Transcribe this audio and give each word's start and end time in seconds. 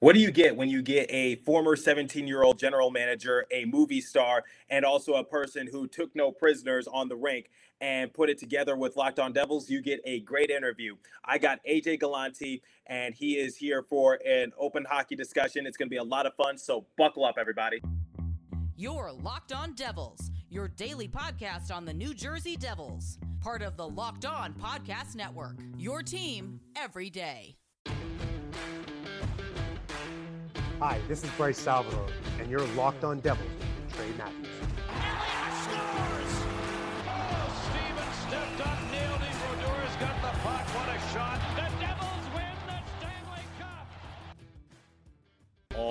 What 0.00 0.14
do 0.14 0.20
you 0.22 0.30
get 0.30 0.56
when 0.56 0.70
you 0.70 0.80
get 0.80 1.10
a 1.10 1.34
former 1.44 1.76
17 1.76 2.26
year 2.26 2.42
old 2.42 2.58
general 2.58 2.90
manager, 2.90 3.44
a 3.50 3.66
movie 3.66 4.00
star, 4.00 4.44
and 4.70 4.82
also 4.82 5.16
a 5.16 5.24
person 5.24 5.68
who 5.70 5.86
took 5.86 6.16
no 6.16 6.32
prisoners 6.32 6.88
on 6.88 7.10
the 7.10 7.16
rink 7.16 7.50
and 7.82 8.10
put 8.10 8.30
it 8.30 8.38
together 8.38 8.78
with 8.78 8.96
Locked 8.96 9.18
On 9.18 9.30
Devils? 9.30 9.68
You 9.68 9.82
get 9.82 10.00
a 10.06 10.20
great 10.20 10.48
interview. 10.48 10.96
I 11.22 11.36
got 11.36 11.58
AJ 11.68 12.00
Galante, 12.00 12.62
and 12.86 13.14
he 13.14 13.34
is 13.34 13.56
here 13.56 13.82
for 13.82 14.18
an 14.26 14.52
open 14.58 14.86
hockey 14.88 15.16
discussion. 15.16 15.66
It's 15.66 15.76
going 15.76 15.88
to 15.88 15.94
be 15.94 15.98
a 15.98 16.02
lot 16.02 16.24
of 16.24 16.32
fun, 16.34 16.56
so 16.56 16.86
buckle 16.96 17.26
up, 17.26 17.34
everybody. 17.38 17.82
You're 18.76 19.12
Locked 19.12 19.52
On 19.52 19.74
Devils, 19.74 20.30
your 20.48 20.68
daily 20.68 21.08
podcast 21.08 21.70
on 21.70 21.84
the 21.84 21.92
New 21.92 22.14
Jersey 22.14 22.56
Devils, 22.56 23.18
part 23.42 23.60
of 23.60 23.76
the 23.76 23.86
Locked 23.86 24.24
On 24.24 24.54
Podcast 24.54 25.14
Network. 25.14 25.58
Your 25.76 26.02
team 26.02 26.58
every 26.74 27.10
day. 27.10 27.59
Hi, 30.80 30.98
this 31.08 31.22
is 31.22 31.28
Bryce 31.32 31.58
Salvador, 31.58 32.06
and 32.38 32.50
you're 32.50 32.66
locked 32.68 33.04
on 33.04 33.20
Devils 33.20 33.46
with 33.58 33.94
Trey 33.94 34.08
Matthews. 34.16 34.48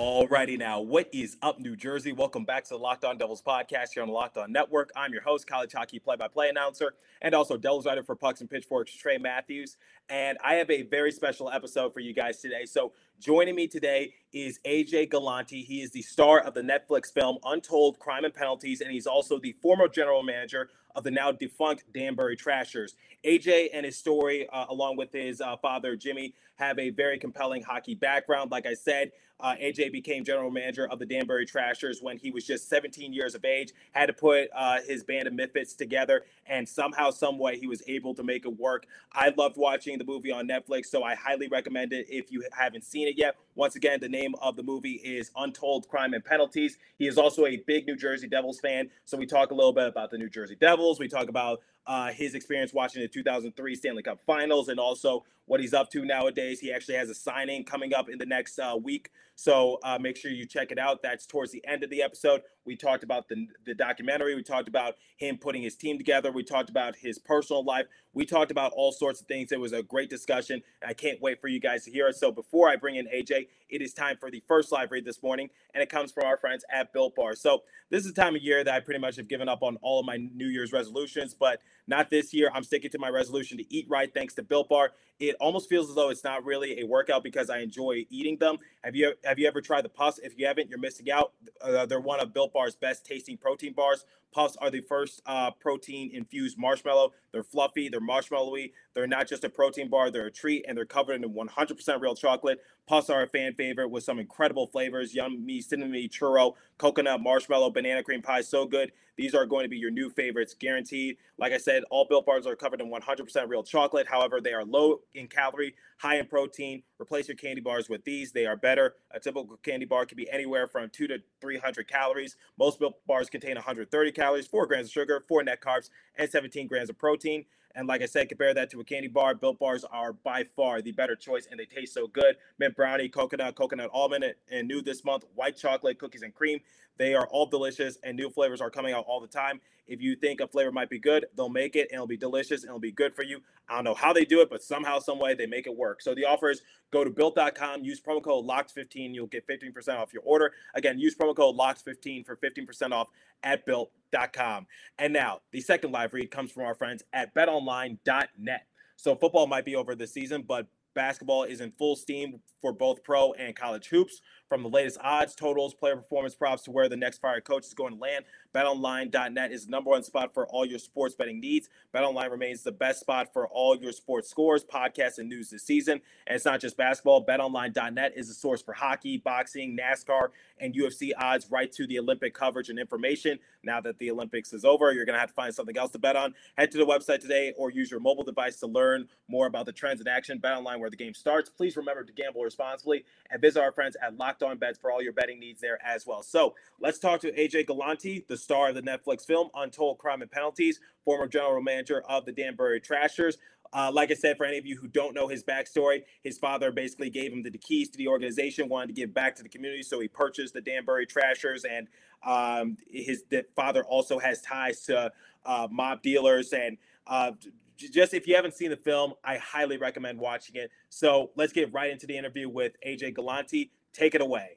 Alrighty 0.00 0.58
now, 0.58 0.80
what 0.80 1.10
is 1.12 1.36
up, 1.42 1.60
New 1.60 1.76
Jersey? 1.76 2.12
Welcome 2.12 2.46
back 2.46 2.64
to 2.64 2.70
the 2.70 2.78
Locked 2.78 3.04
On 3.04 3.18
Devils 3.18 3.42
podcast 3.42 3.88
here 3.92 4.02
on 4.02 4.08
the 4.08 4.14
Locked 4.14 4.38
On 4.38 4.50
Network. 4.50 4.90
I'm 4.96 5.12
your 5.12 5.20
host, 5.20 5.46
college 5.46 5.74
hockey 5.74 5.98
play-by-play 5.98 6.48
announcer, 6.48 6.94
and 7.20 7.34
also 7.34 7.58
Devils 7.58 7.84
writer 7.84 8.02
for 8.02 8.16
Pucks 8.16 8.40
and 8.40 8.48
Pitchforks, 8.48 8.94
Trey 8.94 9.18
Matthews. 9.18 9.76
And 10.08 10.38
I 10.42 10.54
have 10.54 10.70
a 10.70 10.84
very 10.84 11.12
special 11.12 11.50
episode 11.50 11.92
for 11.92 12.00
you 12.00 12.14
guys 12.14 12.40
today. 12.40 12.64
So 12.64 12.92
joining 13.20 13.54
me 13.54 13.66
today 13.66 14.14
is 14.32 14.58
AJ 14.64 15.10
Galante. 15.10 15.62
He 15.62 15.82
is 15.82 15.90
the 15.90 16.00
star 16.00 16.40
of 16.40 16.54
the 16.54 16.62
Netflix 16.62 17.12
film 17.12 17.36
Untold 17.44 17.98
Crime 17.98 18.24
and 18.24 18.32
Penalties, 18.32 18.80
and 18.80 18.90
he's 18.90 19.06
also 19.06 19.38
the 19.38 19.52
former 19.60 19.86
general 19.86 20.22
manager 20.22 20.70
of 20.96 21.04
the 21.04 21.10
now 21.10 21.30
defunct 21.30 21.84
Danbury 21.92 22.36
Trashers. 22.36 22.96
AJ 23.22 23.68
and 23.74 23.84
his 23.84 23.98
story, 23.98 24.48
uh, 24.48 24.64
along 24.70 24.96
with 24.96 25.12
his 25.12 25.42
uh, 25.42 25.58
father 25.58 25.94
Jimmy, 25.94 26.34
have 26.56 26.78
a 26.78 26.88
very 26.88 27.18
compelling 27.18 27.62
hockey 27.62 27.94
background. 27.94 28.50
Like 28.50 28.66
I 28.66 28.74
said, 28.74 29.12
uh, 29.42 29.54
AJ 29.56 29.92
became 29.92 30.24
general 30.24 30.50
manager 30.50 30.88
of 30.88 30.98
the 30.98 31.06
Danbury 31.06 31.46
Trashers 31.46 32.00
when 32.00 32.18
he 32.18 32.30
was 32.30 32.46
just 32.46 32.68
17 32.68 33.12
years 33.12 33.34
of 33.34 33.44
age. 33.44 33.72
Had 33.92 34.06
to 34.06 34.12
put 34.12 34.48
uh, 34.54 34.78
his 34.86 35.02
band 35.04 35.26
of 35.26 35.34
misfits 35.34 35.74
together, 35.74 36.24
and 36.46 36.68
somehow, 36.68 37.10
some 37.10 37.38
way, 37.38 37.58
he 37.58 37.66
was 37.66 37.82
able 37.88 38.14
to 38.14 38.22
make 38.22 38.44
it 38.44 38.58
work. 38.58 38.86
I 39.12 39.32
loved 39.36 39.56
watching 39.56 39.98
the 39.98 40.04
movie 40.04 40.32
on 40.32 40.48
Netflix, 40.48 40.86
so 40.86 41.02
I 41.02 41.14
highly 41.14 41.48
recommend 41.48 41.92
it 41.92 42.06
if 42.08 42.30
you 42.30 42.44
haven't 42.52 42.84
seen 42.84 43.08
it 43.08 43.16
yet. 43.16 43.36
Once 43.54 43.76
again, 43.76 44.00
the 44.00 44.08
name 44.08 44.34
of 44.40 44.56
the 44.56 44.62
movie 44.62 45.00
is 45.04 45.30
Untold 45.36 45.88
Crime 45.88 46.14
and 46.14 46.24
Penalties. 46.24 46.78
He 46.98 47.06
is 47.06 47.18
also 47.18 47.46
a 47.46 47.56
big 47.66 47.86
New 47.86 47.96
Jersey 47.96 48.28
Devils 48.28 48.60
fan, 48.60 48.90
so 49.04 49.16
we 49.16 49.26
talk 49.26 49.50
a 49.50 49.54
little 49.54 49.72
bit 49.72 49.88
about 49.88 50.10
the 50.10 50.18
New 50.18 50.28
Jersey 50.28 50.56
Devils. 50.56 50.98
We 50.98 51.08
talk 51.08 51.28
about 51.28 51.60
uh, 51.86 52.12
his 52.12 52.34
experience 52.34 52.72
watching 52.72 53.02
the 53.02 53.08
2003 53.08 53.74
Stanley 53.74 54.02
Cup 54.02 54.20
Finals 54.24 54.68
and 54.68 54.78
also 54.78 55.24
what 55.50 55.58
he's 55.58 55.74
up 55.74 55.90
to 55.90 56.04
nowadays. 56.04 56.60
He 56.60 56.72
actually 56.72 56.94
has 56.94 57.10
a 57.10 57.14
signing 57.14 57.64
coming 57.64 57.92
up 57.92 58.08
in 58.08 58.18
the 58.18 58.24
next 58.24 58.56
uh, 58.60 58.76
week, 58.80 59.10
so 59.34 59.80
uh, 59.82 59.98
make 60.00 60.16
sure 60.16 60.30
you 60.30 60.46
check 60.46 60.70
it 60.70 60.78
out. 60.78 61.02
That's 61.02 61.26
towards 61.26 61.50
the 61.50 61.60
end 61.66 61.82
of 61.82 61.90
the 61.90 62.02
episode. 62.02 62.42
We 62.64 62.76
talked 62.76 63.02
about 63.02 63.28
the, 63.28 63.48
the 63.66 63.74
documentary. 63.74 64.36
We 64.36 64.44
talked 64.44 64.68
about 64.68 64.94
him 65.16 65.38
putting 65.38 65.62
his 65.62 65.74
team 65.74 65.98
together. 65.98 66.30
We 66.30 66.44
talked 66.44 66.70
about 66.70 66.94
his 66.94 67.18
personal 67.18 67.64
life. 67.64 67.86
We 68.12 68.26
talked 68.26 68.52
about 68.52 68.72
all 68.76 68.92
sorts 68.92 69.20
of 69.20 69.26
things. 69.26 69.50
It 69.50 69.58
was 69.58 69.72
a 69.72 69.82
great 69.82 70.08
discussion. 70.08 70.62
I 70.86 70.92
can't 70.92 71.20
wait 71.20 71.40
for 71.40 71.48
you 71.48 71.58
guys 71.58 71.84
to 71.86 71.90
hear 71.90 72.06
it. 72.06 72.14
So 72.14 72.30
before 72.30 72.68
I 72.68 72.76
bring 72.76 72.94
in 72.94 73.06
AJ, 73.06 73.48
it 73.68 73.82
is 73.82 73.92
time 73.92 74.18
for 74.20 74.30
the 74.30 74.44
first 74.46 74.70
live 74.70 74.92
read 74.92 75.04
this 75.04 75.20
morning, 75.20 75.48
and 75.74 75.82
it 75.82 75.88
comes 75.88 76.12
from 76.12 76.26
our 76.26 76.36
friends 76.36 76.64
at 76.72 76.92
Built 76.92 77.16
Bar. 77.16 77.34
So 77.34 77.62
this 77.88 78.04
is 78.04 78.12
the 78.12 78.20
time 78.20 78.36
of 78.36 78.42
year 78.42 78.62
that 78.62 78.72
I 78.72 78.78
pretty 78.78 79.00
much 79.00 79.16
have 79.16 79.26
given 79.26 79.48
up 79.48 79.64
on 79.64 79.78
all 79.82 79.98
of 79.98 80.06
my 80.06 80.16
New 80.16 80.46
Year's 80.46 80.72
resolutions, 80.72 81.34
but 81.34 81.60
not 81.90 82.08
this 82.08 82.32
year. 82.32 82.50
I'm 82.54 82.62
sticking 82.62 82.90
to 82.92 82.98
my 82.98 83.10
resolution 83.10 83.58
to 83.58 83.74
eat 83.74 83.86
right 83.90 84.12
thanks 84.14 84.32
to 84.34 84.42
Built 84.42 84.70
Bar. 84.70 84.92
It 85.18 85.36
almost 85.38 85.68
feels 85.68 85.90
as 85.90 85.96
though 85.96 86.08
it's 86.08 86.24
not 86.24 86.46
really 86.46 86.80
a 86.80 86.86
workout 86.86 87.22
because 87.22 87.50
I 87.50 87.58
enjoy 87.58 88.06
eating 88.08 88.38
them. 88.38 88.56
Have 88.82 88.96
you 88.96 89.12
have 89.24 89.38
you 89.38 89.46
ever 89.46 89.60
tried 89.60 89.82
the 89.82 89.90
puffs? 89.90 90.18
If 90.18 90.38
you 90.38 90.46
haven't, 90.46 90.70
you're 90.70 90.78
missing 90.78 91.10
out. 91.10 91.32
Uh, 91.60 91.84
they're 91.84 92.00
one 92.00 92.20
of 92.20 92.32
Built 92.32 92.54
Bar's 92.54 92.74
best 92.74 93.04
tasting 93.04 93.36
protein 93.36 93.74
bars. 93.74 94.06
Puffs 94.32 94.56
are 94.60 94.70
the 94.70 94.80
first 94.82 95.20
uh, 95.26 95.50
protein 95.50 96.10
infused 96.12 96.58
marshmallow. 96.58 97.12
They're 97.32 97.42
fluffy, 97.42 97.88
they're 97.88 98.00
marshmallowy. 98.00 98.72
They're 98.94 99.06
not 99.06 99.28
just 99.28 99.44
a 99.44 99.48
protein 99.48 99.88
bar, 99.88 100.10
they're 100.10 100.26
a 100.26 100.32
treat, 100.32 100.64
and 100.68 100.76
they're 100.76 100.84
covered 100.84 101.22
in 101.22 101.32
100% 101.32 102.00
real 102.00 102.14
chocolate. 102.14 102.60
Puffs 102.86 103.10
are 103.10 103.22
a 103.22 103.28
fan 103.28 103.54
favorite 103.54 103.88
with 103.88 104.04
some 104.04 104.18
incredible 104.18 104.66
flavors 104.66 105.14
yummy 105.14 105.60
cinnamon 105.60 106.08
churro, 106.08 106.54
coconut, 106.78 107.20
marshmallow, 107.20 107.70
banana 107.70 108.02
cream 108.02 108.22
pie. 108.22 108.40
So 108.40 108.66
good. 108.66 108.92
These 109.20 109.34
are 109.34 109.44
going 109.44 109.64
to 109.64 109.68
be 109.68 109.76
your 109.76 109.90
new 109.90 110.08
favorites, 110.08 110.56
guaranteed. 110.58 111.18
Like 111.36 111.52
I 111.52 111.58
said, 111.58 111.82
all 111.90 112.06
built 112.08 112.24
bars 112.24 112.46
are 112.46 112.56
covered 112.56 112.80
in 112.80 112.90
100% 112.90 113.48
real 113.48 113.62
chocolate. 113.62 114.06
However, 114.08 114.40
they 114.40 114.54
are 114.54 114.64
low 114.64 115.00
in 115.14 115.28
calorie, 115.28 115.74
high 115.98 116.16
in 116.18 116.26
protein. 116.26 116.82
Replace 116.98 117.28
your 117.28 117.36
candy 117.36 117.60
bars 117.60 117.90
with 117.90 118.02
these. 118.04 118.32
They 118.32 118.46
are 118.46 118.56
better. 118.56 118.94
A 119.10 119.20
typical 119.20 119.58
candy 119.62 119.84
bar 119.84 120.06
can 120.06 120.16
be 120.16 120.30
anywhere 120.30 120.66
from 120.66 120.88
two 120.88 121.06
to 121.06 121.18
300 121.42 121.86
calories. 121.86 122.36
Most 122.58 122.78
built 122.78 122.94
bars 123.06 123.28
contain 123.28 123.56
130 123.56 124.10
calories, 124.20 124.46
four 124.46 124.66
grams 124.66 124.88
of 124.88 124.92
sugar, 124.92 125.24
four 125.26 125.42
net 125.42 125.62
carbs, 125.62 125.88
and 126.16 126.30
17 126.30 126.66
grams 126.66 126.90
of 126.90 126.98
protein. 126.98 127.46
And 127.74 127.86
like 127.86 128.02
I 128.02 128.06
said, 128.06 128.28
compare 128.28 128.52
that 128.52 128.68
to 128.70 128.80
a 128.80 128.84
candy 128.84 129.08
bar. 129.08 129.34
Built 129.34 129.58
bars 129.58 129.84
are 129.84 130.12
by 130.12 130.44
far 130.56 130.82
the 130.82 130.92
better 130.92 131.14
choice, 131.14 131.46
and 131.50 131.58
they 131.58 131.64
taste 131.64 131.94
so 131.94 132.06
good. 132.08 132.36
Mint 132.58 132.76
brownie, 132.76 133.08
coconut, 133.08 133.54
coconut 133.54 133.90
almond, 133.92 134.24
and 134.50 134.68
new 134.68 134.82
this 134.82 135.04
month, 135.04 135.24
white 135.34 135.56
chocolate, 135.56 135.98
cookies 135.98 136.22
and 136.22 136.34
cream. 136.34 136.60
They 137.00 137.14
are 137.14 137.26
all 137.28 137.46
delicious, 137.46 137.96
and 138.04 138.14
new 138.14 138.28
flavors 138.28 138.60
are 138.60 138.68
coming 138.68 138.92
out 138.92 139.06
all 139.08 139.22
the 139.22 139.26
time. 139.26 139.62
If 139.88 140.02
you 140.02 140.16
think 140.16 140.42
a 140.42 140.46
flavor 140.46 140.70
might 140.70 140.90
be 140.90 140.98
good, 140.98 141.24
they'll 141.34 141.48
make 141.48 141.74
it, 141.74 141.88
and 141.90 141.94
it'll 141.94 142.06
be 142.06 142.18
delicious, 142.18 142.60
and 142.60 142.68
it'll 142.68 142.78
be 142.78 142.92
good 142.92 143.16
for 143.16 143.22
you. 143.22 143.40
I 143.70 143.76
don't 143.76 143.84
know 143.84 143.94
how 143.94 144.12
they 144.12 144.26
do 144.26 144.42
it, 144.42 144.50
but 144.50 144.62
somehow, 144.62 144.98
some 144.98 145.18
way, 145.18 145.32
they 145.32 145.46
make 145.46 145.66
it 145.66 145.74
work. 145.74 146.02
So 146.02 146.14
the 146.14 146.26
offer 146.26 146.50
is 146.50 146.60
go 146.90 147.02
to 147.02 147.08
built.com, 147.08 147.84
use 147.84 148.02
promo 148.02 148.22
code 148.22 148.46
LOCKED15. 148.46 149.14
You'll 149.14 149.28
get 149.28 149.48
15% 149.48 149.96
off 149.96 150.12
your 150.12 150.22
order. 150.26 150.52
Again, 150.74 150.98
use 150.98 151.16
promo 151.16 151.34
code 151.34 151.56
LOCKED15 151.56 152.26
for 152.26 152.36
15% 152.36 152.92
off 152.92 153.08
at 153.44 153.64
built.com. 153.64 154.66
And 154.98 155.14
now, 155.14 155.40
the 155.52 155.62
second 155.62 155.92
live 155.92 156.12
read 156.12 156.30
comes 156.30 156.52
from 156.52 156.64
our 156.64 156.74
friends 156.74 157.02
at 157.14 157.34
betonline.net. 157.34 158.66
So 158.96 159.16
football 159.16 159.46
might 159.46 159.64
be 159.64 159.74
over 159.74 159.94
this 159.94 160.12
season, 160.12 160.44
but 160.46 160.66
basketball 160.94 161.44
is 161.44 161.60
in 161.60 161.72
full 161.72 161.96
steam 161.96 162.40
for 162.60 162.72
both 162.72 163.02
pro 163.04 163.32
and 163.32 163.56
college 163.56 163.88
hoops. 163.88 164.20
From 164.50 164.64
the 164.64 164.68
latest 164.68 164.98
odds, 165.00 165.36
totals, 165.36 165.74
player 165.74 165.94
performance 165.94 166.34
props 166.34 166.64
to 166.64 166.72
where 166.72 166.88
the 166.88 166.96
next 166.96 167.18
fired 167.18 167.44
coach 167.44 167.64
is 167.64 167.72
going 167.72 167.94
to 167.94 168.00
land, 168.00 168.24
betonline.net 168.52 169.52
is 169.52 169.66
the 169.66 169.70
number 169.70 169.90
one 169.90 170.02
spot 170.02 170.34
for 170.34 170.44
all 170.48 170.66
your 170.66 170.80
sports 170.80 171.14
betting 171.14 171.38
needs. 171.38 171.68
BetOnline 171.94 172.32
remains 172.32 172.64
the 172.64 172.72
best 172.72 172.98
spot 172.98 173.32
for 173.32 173.46
all 173.46 173.76
your 173.76 173.92
sports 173.92 174.28
scores, 174.28 174.64
podcasts, 174.64 175.18
and 175.18 175.28
news 175.28 175.50
this 175.50 175.62
season. 175.62 176.00
And 176.26 176.34
it's 176.34 176.44
not 176.44 176.60
just 176.60 176.76
basketball. 176.76 177.24
BetOnline.net 177.24 178.14
is 178.16 178.28
a 178.28 178.34
source 178.34 178.60
for 178.60 178.72
hockey, 178.72 179.18
boxing, 179.18 179.78
NASCAR, 179.80 180.30
and 180.58 180.74
UFC 180.74 181.10
odds 181.16 181.48
right 181.48 181.70
to 181.70 181.86
the 181.86 182.00
Olympic 182.00 182.34
coverage 182.34 182.70
and 182.70 182.78
information. 182.80 183.38
Now 183.62 183.80
that 183.82 183.98
the 183.98 184.10
Olympics 184.10 184.52
is 184.52 184.64
over, 184.64 184.90
you're 184.90 185.04
going 185.04 185.14
to 185.14 185.20
have 185.20 185.28
to 185.28 185.34
find 185.34 185.54
something 185.54 185.78
else 185.78 185.92
to 185.92 186.00
bet 186.00 186.16
on. 186.16 186.34
Head 186.58 186.72
to 186.72 186.78
the 186.78 186.86
website 186.86 187.20
today 187.20 187.52
or 187.56 187.70
use 187.70 187.88
your 187.88 188.00
mobile 188.00 188.24
device 188.24 188.58
to 188.60 188.66
learn 188.66 189.06
more 189.28 189.46
about 189.46 189.66
the 189.66 189.72
trends 189.72 190.00
in 190.00 190.08
action. 190.08 190.40
BetOnline, 190.40 190.80
where 190.80 190.90
the 190.90 190.96
game 190.96 191.14
starts. 191.14 191.48
Please 191.48 191.76
remember 191.76 192.02
to 192.02 192.12
gamble 192.12 192.42
responsibly 192.42 193.04
and 193.30 193.40
visit 193.40 193.62
our 193.62 193.70
friends 193.70 193.96
at 194.02 194.18
Locked 194.40 194.50
On 194.50 194.58
Bets 194.58 194.78
for 194.78 194.90
all 194.90 195.02
your 195.02 195.12
betting 195.12 195.38
needs 195.38 195.60
there 195.60 195.78
as 195.84 196.06
well. 196.06 196.22
So 196.22 196.54
let's 196.80 196.98
talk 196.98 197.20
to 197.20 197.32
AJ 197.32 197.66
Galante, 197.66 198.24
the 198.28 198.36
star 198.36 198.70
of 198.70 198.74
the 198.74 198.82
Netflix 198.82 199.26
film 199.26 199.48
Untold 199.54 199.98
Crime 199.98 200.22
and 200.22 200.30
Penalties, 200.30 200.80
former 201.04 201.26
general 201.26 201.62
manager 201.62 202.02
of 202.08 202.24
the 202.24 202.32
Danbury 202.32 202.80
Trashers. 202.80 203.38
Uh, 203.72 203.90
like 203.92 204.10
I 204.10 204.14
said, 204.14 204.36
for 204.36 204.44
any 204.44 204.58
of 204.58 204.66
you 204.66 204.76
who 204.76 204.88
don't 204.88 205.14
know 205.14 205.28
his 205.28 205.44
backstory, 205.44 206.02
his 206.24 206.38
father 206.38 206.72
basically 206.72 207.08
gave 207.08 207.32
him 207.32 207.42
the 207.42 207.56
keys 207.56 207.88
to 207.90 207.98
the 207.98 208.08
organization, 208.08 208.68
wanted 208.68 208.88
to 208.88 208.92
give 208.94 209.14
back 209.14 209.36
to 209.36 209.44
the 209.44 209.48
community, 209.48 209.82
so 209.82 210.00
he 210.00 210.08
purchased 210.08 210.54
the 210.54 210.60
Danbury 210.60 211.06
Trashers. 211.06 211.64
And 211.64 211.86
um, 212.26 212.76
his 212.90 213.22
father 213.54 213.84
also 213.84 214.18
has 214.18 214.40
ties 214.42 214.80
to 214.86 215.12
uh, 215.46 215.68
mob 215.70 216.02
dealers. 216.02 216.52
And 216.52 216.78
uh, 217.06 217.32
just 217.76 218.12
if 218.12 218.26
you 218.26 218.34
haven't 218.34 218.54
seen 218.54 218.70
the 218.70 218.76
film, 218.76 219.14
I 219.22 219.36
highly 219.36 219.76
recommend 219.76 220.18
watching 220.18 220.56
it. 220.56 220.70
So 220.88 221.30
let's 221.36 221.52
get 221.52 221.72
right 221.72 221.90
into 221.90 222.06
the 222.06 222.18
interview 222.18 222.48
with 222.48 222.72
AJ 222.84 223.14
Galante. 223.14 223.70
Take 223.92 224.14
it 224.14 224.20
away. 224.20 224.56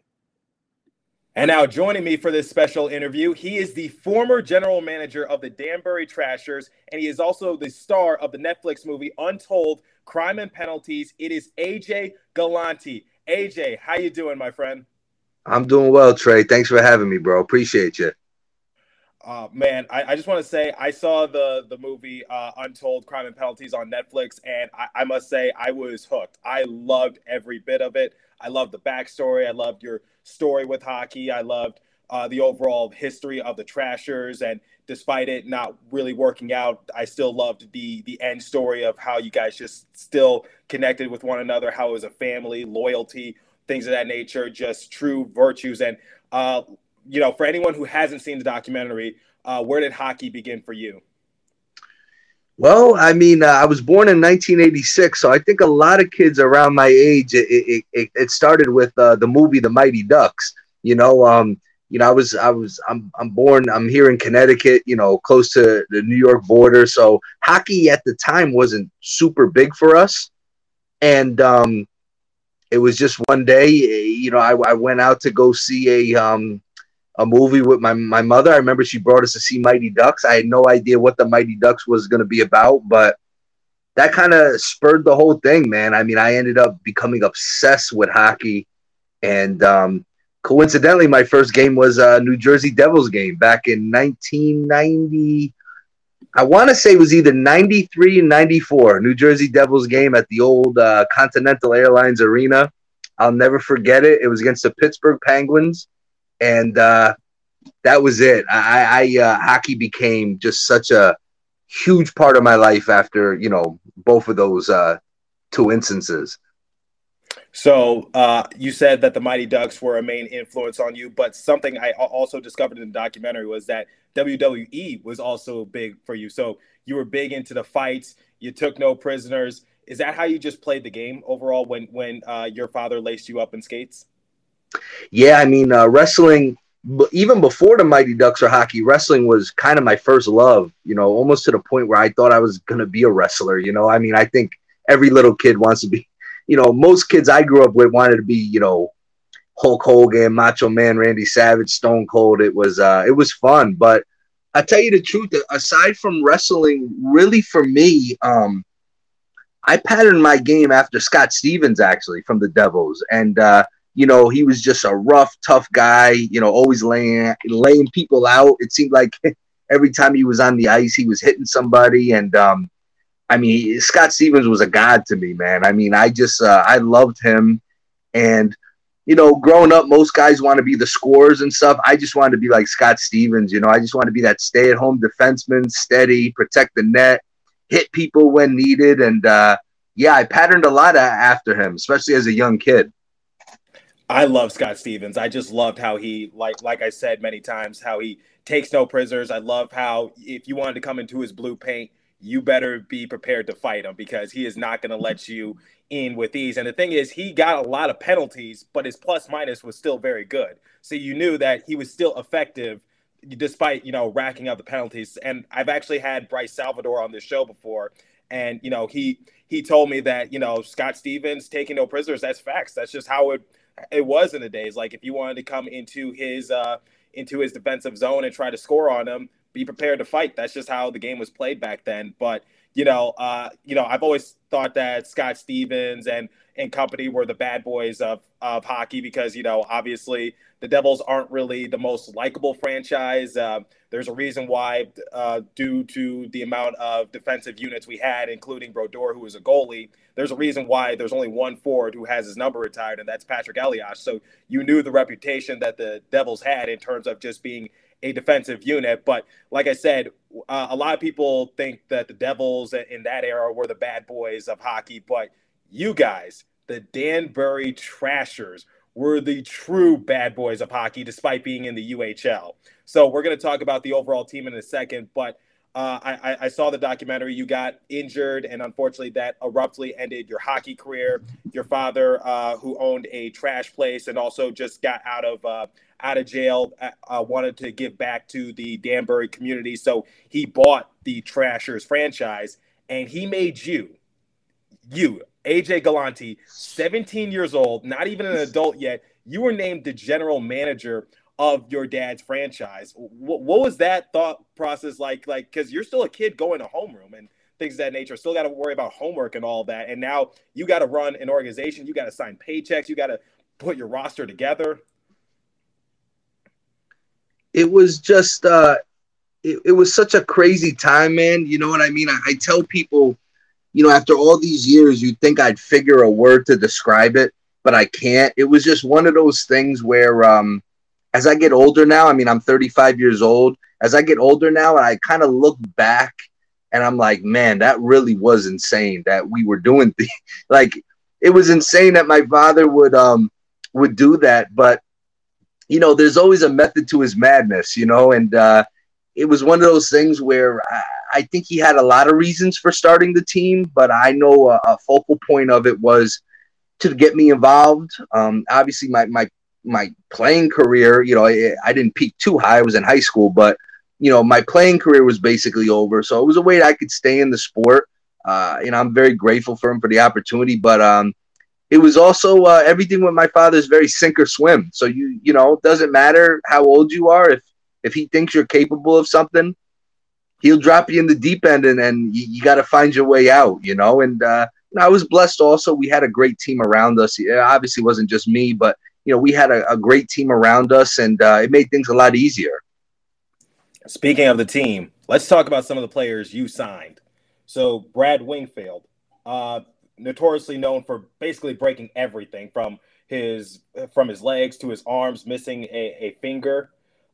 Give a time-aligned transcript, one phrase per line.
[1.36, 5.42] And now joining me for this special interview, he is the former general manager of
[5.42, 10.38] the Danbury Trashers, and he is also the star of the Netflix movie Untold Crime
[10.38, 11.16] and Penalties.
[11.18, 13.06] It is AJ Galante.
[13.28, 14.86] AJ, how you doing, my friend?
[15.46, 16.44] I'm doing well, Trey.
[16.44, 17.42] Thanks for having me, bro.
[17.42, 18.12] Appreciate you.
[19.26, 23.06] Uh, man, I, I just want to say I saw the the movie uh, Untold
[23.06, 26.38] Crime and Penalties on Netflix, and I, I must say I was hooked.
[26.44, 28.16] I loved every bit of it.
[28.44, 29.48] I loved the backstory.
[29.48, 31.32] I loved your story with hockey.
[31.32, 31.80] I loved
[32.10, 37.06] uh, the overall history of the Trashers, and despite it not really working out, I
[37.06, 41.40] still loved the the end story of how you guys just still connected with one
[41.40, 43.38] another, how it was a family, loyalty,
[43.68, 45.82] things of that nature, just true virtues.
[45.82, 45.98] And
[46.32, 46.64] uh,
[47.08, 50.74] you know, for anyone who hasn't seen the documentary, uh, where did hockey begin for
[50.74, 51.02] you?
[52.58, 56.12] Well, I mean, uh, I was born in 1986, so I think a lot of
[56.12, 60.04] kids around my age, it, it, it, it started with uh, the movie The Mighty
[60.04, 60.54] Ducks.
[60.84, 61.60] You know, um,
[61.90, 65.18] you know, I was, I was, I'm, I'm born, I'm here in Connecticut, you know,
[65.20, 66.86] close to the New York border.
[66.86, 70.30] So hockey at the time wasn't super big for us,
[71.02, 71.88] and um,
[72.70, 76.24] it was just one day, you know, I, I went out to go see a
[76.24, 76.62] um,
[77.20, 78.52] a movie with my, my mother.
[78.52, 80.26] I remember she brought us to see Mighty Ducks.
[80.26, 83.18] I had no idea what the Mighty Ducks was going to be about, but
[83.96, 85.94] that kind of spurred the whole thing, man.
[85.94, 88.68] I mean, I ended up becoming obsessed with hockey.
[89.22, 90.06] And um,
[90.42, 95.54] coincidentally, my first game was a New Jersey Devils game back in 1990.
[96.36, 100.28] I want to say it was either 93 and 94, New Jersey Devils game at
[100.30, 102.72] the old uh, Continental Airlines Arena.
[103.20, 104.22] I'll never forget it.
[104.24, 105.88] It was against the Pittsburgh Penguins
[106.44, 107.16] and uh,
[107.84, 108.46] that was it.
[108.52, 111.16] I, I uh, hockey became just such a
[111.68, 114.98] huge part of my life after you know both of those uh,
[115.52, 116.38] two instances.
[117.52, 121.36] So uh, you said that the Mighty Ducks were a main influence on you, but
[121.36, 126.30] something I also discovered in the documentary was that WWE was also big for you.
[126.30, 128.16] So you were big into the fights.
[128.40, 129.66] You took no prisoners.
[129.88, 133.30] Is that how you just played the game overall when when uh, your father laced
[133.30, 134.06] you up in skates?
[135.12, 136.58] Yeah, I mean, uh, wrestling,
[137.12, 140.96] even before the Mighty Ducks or hockey, wrestling was kind of my first love, you
[140.96, 143.58] know, almost to the point where I thought I was going to be a wrestler.
[143.58, 144.52] You know, I mean, I think
[144.90, 146.08] every little kid wants to be,
[146.48, 148.92] you know, most kids I grew up with wanted to be, you know,
[149.58, 152.42] Hulk Hogan, Macho Man, Randy Savage, Stone Cold.
[152.42, 153.76] It was, uh, it was fun.
[153.76, 154.04] But
[154.54, 158.66] I tell you the truth, aside from wrestling, really for me, um,
[159.64, 163.06] I patterned my game after Scott Stevens, actually, from the Devils.
[163.10, 167.34] And, uh, you know, he was just a rough, tough guy, you know, always laying
[167.48, 168.56] laying people out.
[168.60, 169.16] It seemed like
[169.72, 172.14] every time he was on the ice, he was hitting somebody.
[172.14, 172.70] And um,
[173.30, 175.66] I mean, Scott Stevens was a god to me, man.
[175.66, 177.62] I mean, I just uh, I loved him.
[178.14, 178.56] And
[179.06, 181.78] you know, growing up, most guys want to be the scorers and stuff.
[181.86, 183.52] I just wanted to be like Scott Stevens.
[183.52, 187.22] You know, I just wanted to be that stay-at-home defenseman, steady, protect the net,
[187.68, 189.58] hit people when needed, and uh,
[189.96, 192.92] yeah, I patterned a lot after him, especially as a young kid.
[194.10, 195.18] I love Scott Stevens.
[195.18, 198.86] I just loved how he, like, like I said many times, how he takes no
[198.86, 199.32] prisoners.
[199.32, 203.06] I love how if you wanted to come into his blue paint, you better be
[203.06, 205.58] prepared to fight him because he is not going to let you
[205.90, 206.58] in with ease.
[206.58, 209.78] And the thing is, he got a lot of penalties, but his plus minus was
[209.78, 210.58] still very good.
[210.82, 212.82] So you knew that he was still effective
[213.28, 215.18] despite, you know, racking up the penalties.
[215.18, 217.92] And I've actually had Bryce Salvador on this show before.
[218.30, 222.22] And, you know, he he told me that, you know, Scott Stevens taking no prisoners,
[222.22, 222.74] that's facts.
[222.74, 223.42] That's just how it
[223.92, 224.76] it was in the days.
[224.76, 226.78] Like if you wanted to come into his uh,
[227.14, 230.36] into his defensive zone and try to score on him, be prepared to fight.
[230.36, 232.14] That's just how the game was played back then.
[232.20, 232.44] But
[232.74, 237.26] you know, uh, you know, I've always thought that Scott Stevens and and company were
[237.26, 241.78] the bad boys of of hockey because you know, obviously the Devils aren't really the
[241.78, 243.36] most likable franchise.
[243.36, 243.60] Uh,
[243.90, 248.72] there's a reason why, uh, due to the amount of defensive units we had, including
[248.72, 249.90] Brodeur, who was a goalie.
[250.16, 253.26] There's a reason why there's only one forward who has his number retired, and that's
[253.26, 254.00] Patrik Elias.
[254.00, 257.70] So you knew the reputation that the Devils had in terms of just being
[258.04, 259.06] a defensive unit.
[259.06, 260.10] But like I said,
[260.48, 264.06] uh, a lot of people think that the Devils in that era were the bad
[264.06, 265.30] boys of hockey, but
[265.70, 268.66] you guys, the Danbury Trashers,
[268.96, 272.54] were the true bad boys of hockey, despite being in the UHL.
[272.86, 275.40] So we're going to talk about the overall team in a second, but
[275.76, 277.34] uh, I, I, saw the documentary.
[277.34, 281.24] You got injured, and unfortunately, that abruptly ended your hockey career.
[281.52, 285.66] Your father, uh, who owned a trash place and also just got out of uh,
[286.00, 290.46] out of jail, uh, uh, wanted to give back to the Danbury community, so he
[290.46, 293.96] bought the Trashers franchise, and he made you,
[294.92, 299.02] you, AJ Galante, 17 years old, not even an adult yet.
[299.26, 301.08] You were named the general manager
[301.40, 302.94] of your dad's franchise.
[302.96, 305.28] What, what was that thought process like?
[305.28, 308.16] Like, because you're still a kid going to homeroom and things of that nature.
[308.16, 309.90] Still got to worry about homework and all that.
[309.90, 311.88] And now you got to run an organization.
[311.88, 312.88] You got to sign paychecks.
[312.88, 313.20] You got to
[313.58, 314.80] put your roster together.
[317.54, 318.78] It was just, uh,
[319.44, 321.46] it, it was such a crazy time, man.
[321.46, 322.10] You know what I mean?
[322.10, 323.18] I, I tell people,
[323.74, 327.34] you know, after all these years, you'd think I'd figure a word to describe it
[327.64, 328.34] but I can't.
[328.38, 330.62] It was just one of those things where, um,
[331.14, 333.56] as I get older now, I mean, I'm 35 years old.
[333.82, 336.14] As I get older now, I kind of look back
[336.72, 340.10] and I'm like, man, that really was insane that we were doing things.
[340.50, 340.74] like
[341.22, 343.32] it was insane that my father would um
[343.74, 344.82] would do that, but
[345.68, 348.64] you know, there's always a method to his madness, you know, and uh,
[349.16, 352.16] it was one of those things where I, I, think he had a lot of
[352.16, 356.22] reasons for starting the team, but I know a, a focal point of it was
[356.80, 357.92] to get me involved.
[358.14, 359.28] Um, obviously, my my
[359.64, 362.58] my playing career, you know, I, I didn't peak too high.
[362.58, 363.58] I was in high school, but
[364.00, 366.04] you know, my playing career was basically over.
[366.04, 367.88] So it was a way that I could stay in the sport.
[368.26, 371.14] Uh, you know, I'm very grateful for him for the opportunity, but um,
[371.70, 374.70] it was also uh, everything with my father is very sink or swim.
[374.74, 377.30] So you you know, it doesn't matter how old you are.
[377.30, 377.44] If
[377.84, 379.56] if he thinks you're capable of something,
[380.42, 383.06] he'll drop you in the deep end, and and you, you got to find your
[383.06, 383.60] way out.
[383.64, 384.48] You know, and uh,
[384.80, 385.42] I was blessed.
[385.42, 387.20] Also, we had a great team around us.
[387.20, 390.72] It obviously wasn't just me, but you know, we had a, a great team around
[390.72, 392.62] us, and uh, it made things a lot easier.
[393.88, 397.02] Speaking of the team, let's talk about some of the players you signed.
[397.46, 398.84] So Brad Wingfield,
[399.26, 399.62] uh,
[399.98, 403.60] notoriously known for basically breaking everything from his
[403.94, 406.70] from his legs to his arms, missing a, a finger.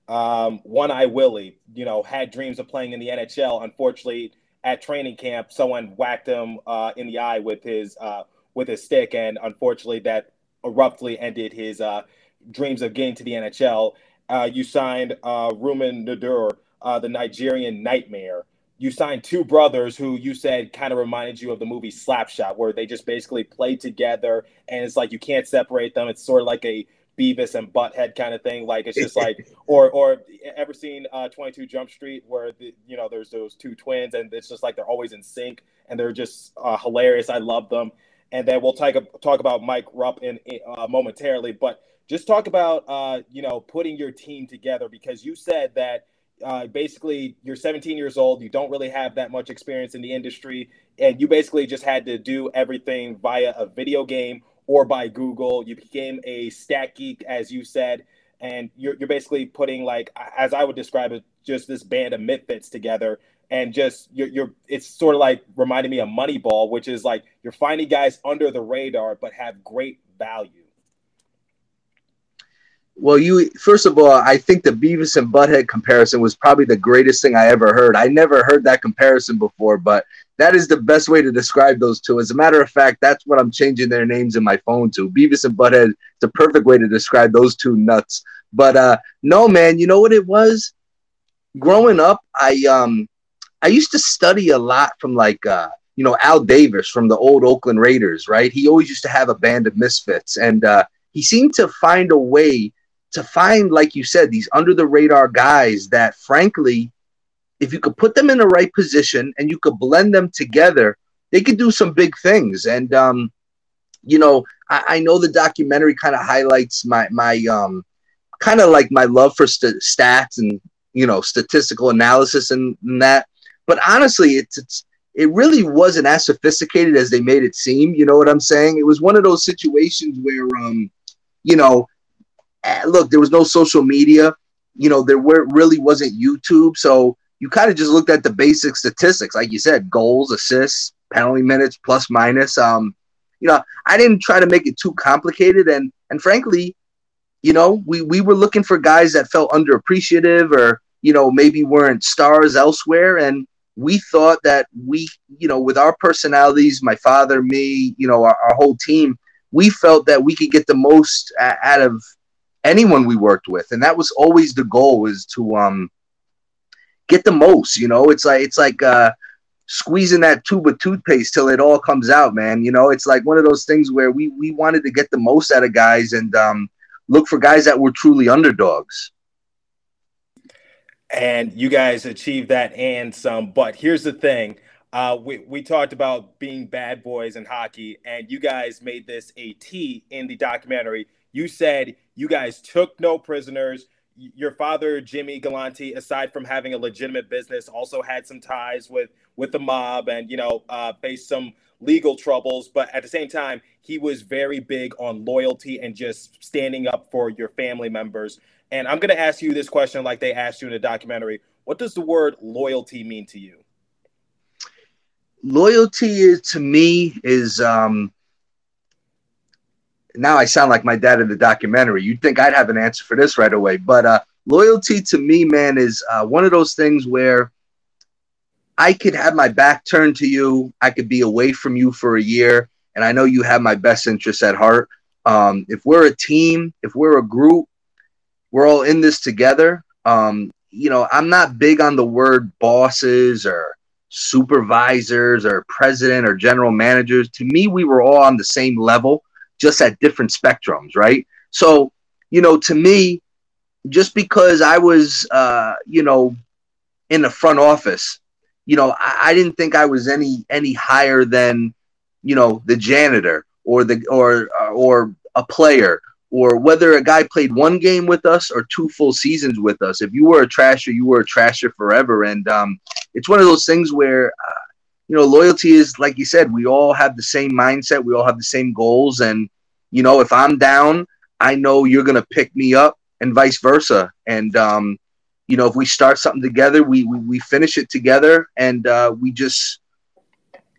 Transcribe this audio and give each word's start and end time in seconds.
Um, 0.08 0.60
One 0.63 0.91
Eye 0.91 1.08
Willie, 1.08 1.58
you 1.74 1.86
know, 1.86 2.03
had 2.03 2.31
dreams 2.31 2.60
of 2.60 2.67
playing 2.67 2.93
in 2.93 3.00
the 3.00 3.10
NHL. 3.10 3.63
Unfortunately, 3.63 4.34
at 4.63 4.81
training 4.81 5.17
camp, 5.17 5.51
someone 5.51 5.93
whacked 5.96 6.27
him 6.27 6.60
uh, 6.67 6.91
in 6.98 7.08
the 7.08 7.19
eye 7.19 7.39
with 7.39 7.63
his 7.63 7.98
uh, 8.00 8.24
with 8.53 8.67
his 8.67 8.84
stick, 8.84 9.15
and 9.15 9.39
unfortunately, 9.41 10.00
that 10.00 10.31
abruptly 10.63 11.17
ended 11.19 11.53
his 11.53 11.81
uh, 11.81 12.03
dreams 12.51 12.81
of 12.81 12.93
getting 12.93 13.15
to 13.15 13.23
the 13.23 13.31
NHL 13.31 13.93
uh, 14.29 14.49
you 14.51 14.63
signed 14.63 15.17
uh, 15.23 15.51
Ruben 15.57 16.05
Nadur, 16.05 16.51
uh, 16.81 16.99
the 16.99 17.09
Nigerian 17.09 17.81
Nightmare. 17.81 18.45
You 18.77 18.91
signed 18.91 19.23
two 19.23 19.43
brothers 19.43 19.97
who 19.97 20.15
you 20.15 20.33
said 20.33 20.71
kind 20.71 20.93
of 20.93 20.99
reminded 20.99 21.41
you 21.41 21.51
of 21.51 21.59
the 21.59 21.65
movie 21.65 21.91
Slapshot, 21.91 22.55
where 22.55 22.71
they 22.71 22.85
just 22.85 23.05
basically 23.05 23.43
play 23.43 23.75
together, 23.75 24.45
and 24.69 24.85
it's 24.85 24.95
like 24.95 25.11
you 25.11 25.19
can't 25.19 25.47
separate 25.47 25.95
them. 25.95 26.07
It's 26.07 26.23
sort 26.23 26.41
of 26.41 26.47
like 26.47 26.63
a 26.63 26.87
Beavis 27.19 27.55
and 27.55 27.73
Butthead 27.73 28.15
kind 28.15 28.33
of 28.33 28.41
thing. 28.41 28.65
Like 28.65 28.87
it's 28.87 28.97
just 28.97 29.17
like, 29.17 29.49
or 29.67 29.89
or 29.89 30.21
ever 30.55 30.73
seen 30.73 31.07
uh, 31.11 31.27
22 31.27 31.65
Jump 31.65 31.89
Street, 31.89 32.23
where 32.25 32.53
the, 32.53 32.73
you 32.87 32.95
know 32.95 33.09
there's 33.11 33.31
those 33.31 33.55
two 33.55 33.75
twins, 33.75 34.13
and 34.13 34.31
it's 34.33 34.47
just 34.47 34.63
like 34.63 34.77
they're 34.77 34.85
always 34.85 35.11
in 35.11 35.23
sync, 35.23 35.61
and 35.89 35.99
they're 35.99 36.13
just 36.13 36.53
uh, 36.55 36.77
hilarious. 36.77 37.29
I 37.29 37.39
love 37.39 37.67
them. 37.67 37.91
And 38.31 38.48
then 38.48 38.62
we'll 38.62 38.74
talk 38.74 38.95
talk 39.21 39.39
about 39.39 39.63
Mike 39.63 39.86
Rupp 39.93 40.19
in, 40.21 40.39
uh, 40.67 40.88
momentarily, 40.88 41.51
but 41.51 41.81
just 42.09 42.27
talk 42.27 42.48
about 42.48 42.83
uh, 42.88 43.21
you 43.31 43.41
know 43.41 43.59
putting 43.59 43.98
your 43.98 44.12
team 44.12 44.48
together 44.48 44.89
because 44.89 45.24
you 45.24 45.36
said 45.36 45.75
that 45.75 46.07
uh, 46.43 46.67
basically 46.67 47.36
you're 47.43 47.55
17 47.55 47.98
years 47.98 48.17
old 48.17 48.41
you 48.41 48.48
don't 48.48 48.71
really 48.71 48.89
have 48.89 49.15
that 49.15 49.29
much 49.29 49.50
experience 49.50 49.93
in 49.93 50.01
the 50.01 50.13
industry 50.13 50.69
and 50.98 51.19
you 51.19 51.27
basically 51.27 51.67
just 51.67 51.83
had 51.83 52.05
to 52.05 52.17
do 52.17 52.50
everything 52.53 53.17
via 53.17 53.53
a 53.57 53.65
video 53.65 54.05
game 54.05 54.41
or 54.65 54.86
by 54.86 55.09
google. 55.09 55.67
You 55.67 55.75
became 55.75 56.21
a 56.24 56.50
stat 56.50 56.95
geek 56.95 57.24
as 57.27 57.51
you 57.51 57.65
said 57.65 58.05
and 58.39 58.69
you're, 58.77 58.95
you're 58.95 59.09
basically 59.09 59.45
putting 59.45 59.83
like 59.83 60.12
as 60.38 60.53
i 60.53 60.63
would 60.63 60.75
describe 60.75 61.12
it 61.12 61.24
just 61.45 61.67
this 61.67 61.83
band 61.83 62.13
of 62.13 62.21
misfits 62.21 62.69
together 62.69 63.19
and 63.51 63.74
just 63.74 64.10
you're, 64.13 64.27
you're 64.27 64.51
it's 64.68 64.88
sort 64.88 65.15
of 65.15 65.20
like 65.20 65.44
reminding 65.56 65.89
me 65.89 66.00
of 66.00 66.08
moneyball 66.08 66.70
which 66.70 66.88
is 66.88 67.03
like 67.03 67.24
you're 67.44 67.51
finding 67.51 67.88
guys 67.88 68.20
under 68.24 68.51
the 68.51 68.62
radar 68.62 69.15
but 69.15 69.34
have 69.34 69.63
great 69.63 70.00
value 70.18 70.60
well, 73.01 73.18
you 73.18 73.50
first 73.51 73.86
of 73.86 73.98
all, 73.98 74.12
I 74.12 74.38
think 74.38 74.63
the 74.63 74.72
Beavis 74.72 75.15
and 75.15 75.32
Butthead 75.32 75.68
comparison 75.68 76.20
was 76.20 76.36
probably 76.36 76.65
the 76.65 76.75
greatest 76.75 77.22
thing 77.22 77.36
I 77.36 77.48
ever 77.48 77.74
heard. 77.74 77.96
I 77.96 78.08
never 78.08 78.44
heard 78.44 78.63
that 78.65 78.82
comparison 78.82 79.38
before, 79.38 79.77
but 79.77 80.06
that 80.38 80.53
is 80.53 80.68
the 80.68 80.77
best 80.77 81.08
way 81.08 81.22
to 81.22 81.32
describe 81.32 81.79
those 81.79 82.01
two. 82.01 82.20
As 82.20 82.32
a 82.32 82.36
matter 82.36 82.62
of 82.62 82.70
fact, 82.70 82.98
that's 83.00 83.25
what 83.25 83.39
I'm 83.39 83.51
changing 83.51 83.88
their 83.88 84.06
names 84.06 84.36
in 84.36 84.44
my 84.44 84.58
phone 84.58 84.91
to. 84.91 85.10
Beavis 85.10 85.46
and 85.46 85.56
Butthead. 85.56 85.94
A 86.22 86.27
perfect 86.27 86.65
way 86.65 86.77
to 86.77 86.88
describe 86.89 87.32
those 87.32 87.56
two 87.56 87.77
nuts. 87.77 88.24
But 88.51 88.75
uh, 88.75 88.98
no, 89.24 89.48
man, 89.48 89.79
you 89.79 89.88
know 89.88 90.01
what 90.01 90.12
it 90.12 90.27
was? 90.27 90.74
Growing 91.58 92.01
up, 92.01 92.20
I 92.36 92.62
um, 92.70 93.08
I 93.61 93.67
used 93.67 93.91
to 93.91 93.99
study 93.99 94.49
a 94.49 94.57
lot 94.57 94.91
from 94.99 95.15
like 95.15 95.45
uh, 95.45 95.69
you 95.95 96.03
know 96.03 96.17
Al 96.21 96.43
Davis 96.43 96.89
from 96.89 97.07
the 97.07 97.17
old 97.17 97.43
Oakland 97.43 97.79
Raiders, 97.79 98.27
right? 98.27 98.51
He 98.51 98.67
always 98.67 98.89
used 98.89 99.03
to 99.03 99.09
have 99.09 99.29
a 99.29 99.35
band 99.35 99.67
of 99.67 99.77
misfits, 99.77 100.37
and 100.37 100.63
uh, 100.63 100.85
he 101.11 101.21
seemed 101.21 101.53
to 101.55 101.67
find 101.67 102.11
a 102.11 102.17
way 102.17 102.71
to 103.11 103.23
find, 103.23 103.71
like 103.71 103.95
you 103.95 104.03
said, 104.03 104.29
these 104.29 104.49
under 104.53 104.73
the 104.73 104.85
radar 104.85 105.27
guys 105.27 105.87
that, 105.89 106.15
frankly, 106.15 106.91
if 107.59 107.73
you 107.73 107.79
could 107.79 107.97
put 107.97 108.15
them 108.15 108.29
in 108.29 108.37
the 108.37 108.47
right 108.47 108.71
position 108.73 109.33
and 109.37 109.49
you 109.49 109.57
could 109.59 109.79
blend 109.79 110.13
them 110.13 110.29
together, 110.33 110.97
they 111.31 111.41
could 111.41 111.57
do 111.57 111.71
some 111.71 111.93
big 111.93 112.15
things. 112.21 112.65
And, 112.65 112.93
um, 112.93 113.31
you 114.03 114.19
know, 114.19 114.45
I, 114.69 114.83
I 114.87 114.99
know 114.99 115.17
the 115.17 115.27
documentary 115.27 115.95
kind 115.95 116.15
of 116.15 116.21
highlights 116.21 116.85
my, 116.85 117.07
my, 117.11 117.43
um, 117.51 117.83
kind 118.39 118.61
of 118.61 118.69
like 118.69 118.89
my 118.91 119.05
love 119.05 119.35
for 119.35 119.47
st- 119.47 119.81
stats 119.81 120.37
and, 120.37 120.61
you 120.93 121.05
know, 121.05 121.21
statistical 121.21 121.89
analysis 121.89 122.51
and, 122.51 122.77
and 122.83 123.01
that. 123.01 123.27
But 123.69 123.79
honestly, 123.88 124.31
it's, 124.41 124.57
it's, 124.57 124.85
it 125.13 125.31
really 125.31 125.63
wasn't 125.63 126.07
as 126.07 126.25
sophisticated 126.25 126.95
as 126.95 127.09
they 127.09 127.21
made 127.21 127.43
it 127.43 127.55
seem. 127.55 127.93
You 127.93 128.05
know 128.05 128.17
what 128.17 128.29
I'm 128.29 128.39
saying? 128.39 128.77
It 128.77 128.85
was 128.85 129.01
one 129.01 129.15
of 129.15 129.23
those 129.23 129.45
situations 129.45 130.17
where, 130.21 130.47
um, 130.63 130.91
you 131.43 131.55
know, 131.55 131.88
Eh, 132.63 132.83
look, 132.85 133.09
there 133.09 133.19
was 133.19 133.31
no 133.31 133.43
social 133.43 133.83
media. 133.83 134.33
You 134.75 134.89
know, 134.89 135.03
there 135.03 135.19
were 135.19 135.45
really 135.51 135.79
wasn't 135.79 136.19
YouTube, 136.19 136.77
so 136.77 137.17
you 137.39 137.49
kind 137.49 137.69
of 137.69 137.77
just 137.77 137.91
looked 137.91 138.09
at 138.09 138.23
the 138.23 138.31
basic 138.31 138.75
statistics, 138.75 139.35
like 139.35 139.51
you 139.51 139.59
said, 139.59 139.89
goals, 139.89 140.31
assists, 140.31 140.93
penalty 141.13 141.41
minutes, 141.41 141.79
plus 141.85 142.09
minus. 142.09 142.57
Um, 142.57 142.95
you 143.39 143.47
know, 143.47 143.61
I 143.88 143.97
didn't 143.97 144.21
try 144.21 144.39
to 144.39 144.47
make 144.47 144.67
it 144.67 144.77
too 144.77 144.93
complicated, 144.93 145.67
and 145.67 145.91
and 146.09 146.21
frankly, 146.21 146.75
you 147.41 147.53
know, 147.53 147.81
we 147.85 148.01
we 148.01 148.21
were 148.21 148.35
looking 148.35 148.63
for 148.63 148.77
guys 148.77 149.13
that 149.13 149.31
felt 149.31 149.51
underappreciative 149.51 150.51
or 150.51 150.81
you 151.01 151.13
know 151.13 151.31
maybe 151.31 151.63
weren't 151.63 152.03
stars 152.03 152.55
elsewhere, 152.55 153.17
and 153.17 153.47
we 153.79 153.98
thought 154.12 154.39
that 154.43 154.67
we, 154.86 155.07
you 155.38 155.48
know, 155.48 155.59
with 155.59 155.77
our 155.77 155.95
personalities, 156.01 156.83
my 156.83 156.95
father, 156.98 157.41
me, 157.41 157.95
you 157.98 158.07
know, 158.09 158.24
our, 158.25 158.38
our 158.43 158.55
whole 158.55 158.75
team, 158.86 159.17
we 159.51 159.69
felt 159.69 160.05
that 160.05 160.21
we 160.21 160.36
could 160.36 160.51
get 160.51 160.67
the 160.67 160.75
most 160.75 161.33
out 161.39 161.81
of 161.81 162.03
anyone 162.65 163.05
we 163.05 163.15
worked 163.15 163.48
with, 163.48 163.67
and 163.71 163.81
that 163.81 163.95
was 163.95 164.12
always 164.12 164.53
the 164.53 164.65
goal: 164.65 165.07
is 165.07 165.25
to 165.36 165.55
um 165.55 165.89
get 167.07 167.24
the 167.24 167.31
most. 167.31 167.77
You 167.77 167.88
know, 167.88 168.09
it's 168.09 168.25
like 168.25 168.41
it's 168.41 168.57
like 168.57 168.83
uh, 168.83 169.12
squeezing 169.67 170.21
that 170.21 170.43
tube 170.43 170.67
of 170.67 170.77
toothpaste 170.79 171.33
till 171.33 171.48
it 171.48 171.62
all 171.62 171.79
comes 171.79 172.09
out, 172.09 172.36
man. 172.36 172.63
You 172.63 172.74
know, 172.74 172.89
it's 172.89 173.07
like 173.07 173.25
one 173.25 173.38
of 173.38 173.45
those 173.45 173.63
things 173.63 173.91
where 173.91 174.12
we 174.12 174.27
we 174.27 174.51
wanted 174.51 174.83
to 174.83 174.91
get 174.91 175.09
the 175.09 175.17
most 175.17 175.51
out 175.51 175.63
of 175.63 175.74
guys 175.74 176.12
and 176.12 176.36
um, 176.36 176.69
look 177.07 177.27
for 177.27 177.39
guys 177.39 177.63
that 177.63 177.79
were 177.79 177.91
truly 177.91 178.27
underdogs. 178.27 179.13
And 181.11 181.53
you 181.53 181.69
guys 181.69 182.05
achieved 182.05 182.49
that 182.49 182.73
and 182.73 183.13
some. 183.13 183.51
But 183.51 183.75
here's 183.75 184.03
the 184.03 184.13
thing. 184.13 184.57
Uh, 184.91 185.17
we, 185.23 185.39
we 185.39 185.61
talked 185.61 185.93
about 185.93 186.39
being 186.39 186.65
bad 186.65 187.03
boys 187.03 187.35
in 187.35 187.45
hockey, 187.45 187.97
and 188.05 188.29
you 188.29 188.39
guys 188.39 188.81
made 188.81 189.05
this 189.05 189.31
a 189.37 189.53
T 189.53 190.03
in 190.09 190.27
the 190.27 190.35
documentary. 190.35 191.07
You 191.31 191.47
said 191.47 191.95
you 192.15 192.27
guys 192.27 192.61
took 192.61 192.99
no 192.99 193.17
prisoners. 193.17 193.85
Your 194.17 194.51
father, 194.51 194.99
Jimmy 194.99 195.39
Galante, 195.39 195.93
aside 195.93 196.33
from 196.33 196.43
having 196.43 196.73
a 196.73 196.77
legitimate 196.77 197.29
business, 197.29 197.69
also 197.69 198.01
had 198.01 198.27
some 198.27 198.41
ties 198.41 198.89
with 198.89 199.09
with 199.35 199.51
the 199.51 199.59
mob 199.59 200.09
and 200.09 200.29
you 200.29 200.37
know 200.37 200.63
uh, 200.69 200.93
faced 201.01 201.29
some 201.29 201.53
legal 201.79 202.15
troubles. 202.15 202.67
But 202.67 202.93
at 202.93 203.03
the 203.03 203.09
same 203.09 203.29
time, 203.29 203.61
he 203.81 203.97
was 203.97 204.21
very 204.21 204.59
big 204.59 204.93
on 204.99 205.23
loyalty 205.23 205.79
and 205.79 205.95
just 205.95 206.43
standing 206.43 206.87
up 206.87 207.09
for 207.11 207.29
your 207.29 207.49
family 207.49 207.89
members. 207.89 208.39
And 208.71 208.88
I'm 208.88 208.99
going 208.99 209.09
to 209.09 209.19
ask 209.19 209.41
you 209.41 209.53
this 209.53 209.69
question, 209.69 210.03
like 210.03 210.19
they 210.19 210.33
asked 210.33 210.61
you 210.61 210.67
in 210.67 210.73
the 210.73 210.79
documentary. 210.79 211.41
What 211.63 211.79
does 211.79 211.93
the 211.93 212.01
word 212.01 212.35
loyalty 212.41 213.03
mean 213.03 213.25
to 213.27 213.39
you? 213.39 213.63
Loyalty 215.43 216.19
is 216.19 216.41
to 216.41 216.59
me 216.59 217.19
is 217.23 217.61
um, 217.61 218.11
now 220.15 220.38
I 220.38 220.45
sound 220.45 220.69
like 220.69 220.83
my 220.83 220.95
dad 220.95 221.21
in 221.21 221.29
the 221.29 221.35
documentary. 221.35 222.03
You'd 222.03 222.21
think 222.21 222.39
I'd 222.39 222.53
have 222.53 222.69
an 222.69 222.77
answer 222.77 223.03
for 223.03 223.15
this 223.15 223.38
right 223.38 223.53
away. 223.53 223.77
But 223.77 224.05
uh, 224.05 224.19
loyalty 224.45 225.01
to 225.01 225.17
me, 225.17 225.45
man, 225.45 225.77
is 225.77 226.03
uh, 226.11 226.25
one 226.25 226.43
of 226.43 226.51
those 226.51 226.73
things 226.73 227.07
where 227.07 227.51
I 228.77 228.93
could 228.93 229.15
have 229.15 229.35
my 229.35 229.47
back 229.47 229.85
turned 229.85 230.15
to 230.17 230.27
you. 230.27 230.73
I 230.81 230.91
could 230.91 231.07
be 231.07 231.21
away 231.21 231.53
from 231.53 231.75
you 231.75 231.91
for 231.91 232.17
a 232.17 232.21
year, 232.21 232.69
and 232.95 233.05
I 233.05 233.11
know 233.11 233.25
you 233.25 233.43
have 233.43 233.61
my 233.61 233.75
best 233.75 234.07
interests 234.07 234.43
at 234.43 234.55
heart. 234.55 234.89
Um, 235.25 235.65
if 235.69 235.85
we're 235.85 236.07
a 236.07 236.15
team, 236.15 236.73
if 236.81 236.95
we're 236.95 237.17
a 237.17 237.25
group, 237.25 237.68
we're 238.51 238.68
all 238.68 238.84
in 238.84 239.01
this 239.01 239.20
together. 239.22 239.84
Um, 240.06 240.51
you 240.72 240.89
know, 240.89 241.08
I'm 241.12 241.29
not 241.29 241.58
big 241.58 241.82
on 241.82 241.96
the 241.96 242.06
word 242.06 242.51
bosses 242.60 243.46
or 243.46 243.75
supervisors 244.10 245.46
or 245.46 245.65
president 245.68 246.27
or 246.27 246.36
general 246.36 246.72
managers. 246.72 247.29
To 247.32 247.46
me, 247.46 247.68
we 247.68 247.84
were 247.84 248.01
all 248.01 248.18
on 248.18 248.38
the 248.38 248.44
same 248.44 248.79
level, 248.79 249.24
just 249.60 249.82
at 249.82 250.00
different 250.00 250.32
spectrums, 250.32 250.96
right? 250.96 251.27
So, 251.51 251.91
you 252.29 252.41
know, 252.41 252.58
to 252.58 252.75
me, 252.75 253.22
just 253.88 254.13
because 254.13 254.62
I 254.62 254.77
was, 254.77 255.25
uh, 255.32 255.75
you 255.86 256.03
know, 256.03 256.36
in 257.10 257.22
the 257.22 257.29
front 257.29 257.60
office, 257.60 258.20
you 258.65 258.75
know, 258.75 258.91
I, 259.00 259.20
I 259.24 259.34
didn't 259.34 259.53
think 259.53 259.74
I 259.74 259.86
was 259.86 260.08
any 260.08 260.46
any 260.50 260.74
higher 260.74 261.25
than, 261.25 261.74
you 262.22 262.36
know, 262.36 262.62
the 262.65 262.75
janitor 262.75 263.46
or 263.63 263.84
the 263.84 264.06
or 264.10 264.50
or 264.74 265.15
a 265.36 265.44
player 265.44 266.01
or 266.31 266.57
whether 266.57 266.93
a 266.93 267.03
guy 267.03 267.27
played 267.31 267.53
one 267.53 267.79
game 267.79 268.05
with 268.05 268.25
us 268.25 268.51
or 268.51 268.67
two 268.74 268.88
full 268.89 269.12
seasons 269.12 269.59
with 269.59 269.81
us. 269.81 270.01
If 270.01 270.13
you 270.13 270.25
were 270.25 270.43
a 270.43 270.48
trasher, 270.48 270.93
you 270.93 271.05
were 271.05 271.21
a 271.21 271.25
trasher 271.25 271.74
forever. 271.75 272.24
And 272.24 272.48
um, 272.48 272.79
it's 273.13 273.27
one 273.27 273.39
of 273.39 273.45
those 273.45 273.65
things 273.65 273.91
where, 273.91 274.27
uh, 274.27 274.53
you 275.07 275.15
know, 275.15 275.25
loyalty 275.25 275.71
is 275.71 275.98
like 275.98 276.19
you 276.19 276.25
said, 276.25 276.53
we 276.53 276.67
all 276.67 276.93
have 276.93 277.15
the 277.15 277.24
same 277.24 277.51
mindset, 277.51 278.03
we 278.03 278.13
all 278.13 278.25
have 278.25 278.38
the 278.38 278.43
same 278.43 278.74
goals. 278.74 279.21
And, 279.21 279.50
you 279.89 280.03
know, 280.03 280.21
if 280.21 280.31
I'm 280.31 280.59
down, 280.59 281.07
I 281.39 281.55
know 281.55 281.86
you're 281.86 282.03
going 282.03 282.15
to 282.15 282.27
pick 282.31 282.55
me 282.55 282.75
up 282.75 283.00
and 283.21 283.33
vice 283.33 283.59
versa. 283.59 284.12
And, 284.27 284.55
um, 284.55 284.98
you 285.48 285.57
know, 285.57 285.65
if 285.65 285.75
we 285.75 285.86
start 285.86 286.19
something 286.19 286.43
together, 286.43 286.83
we, 286.83 287.05
we, 287.05 287.17
we 287.19 287.39
finish 287.39 287.79
it 287.79 287.89
together 287.89 288.48
and 288.55 288.86
uh, 288.86 289.15
we 289.19 289.31
just, 289.31 289.79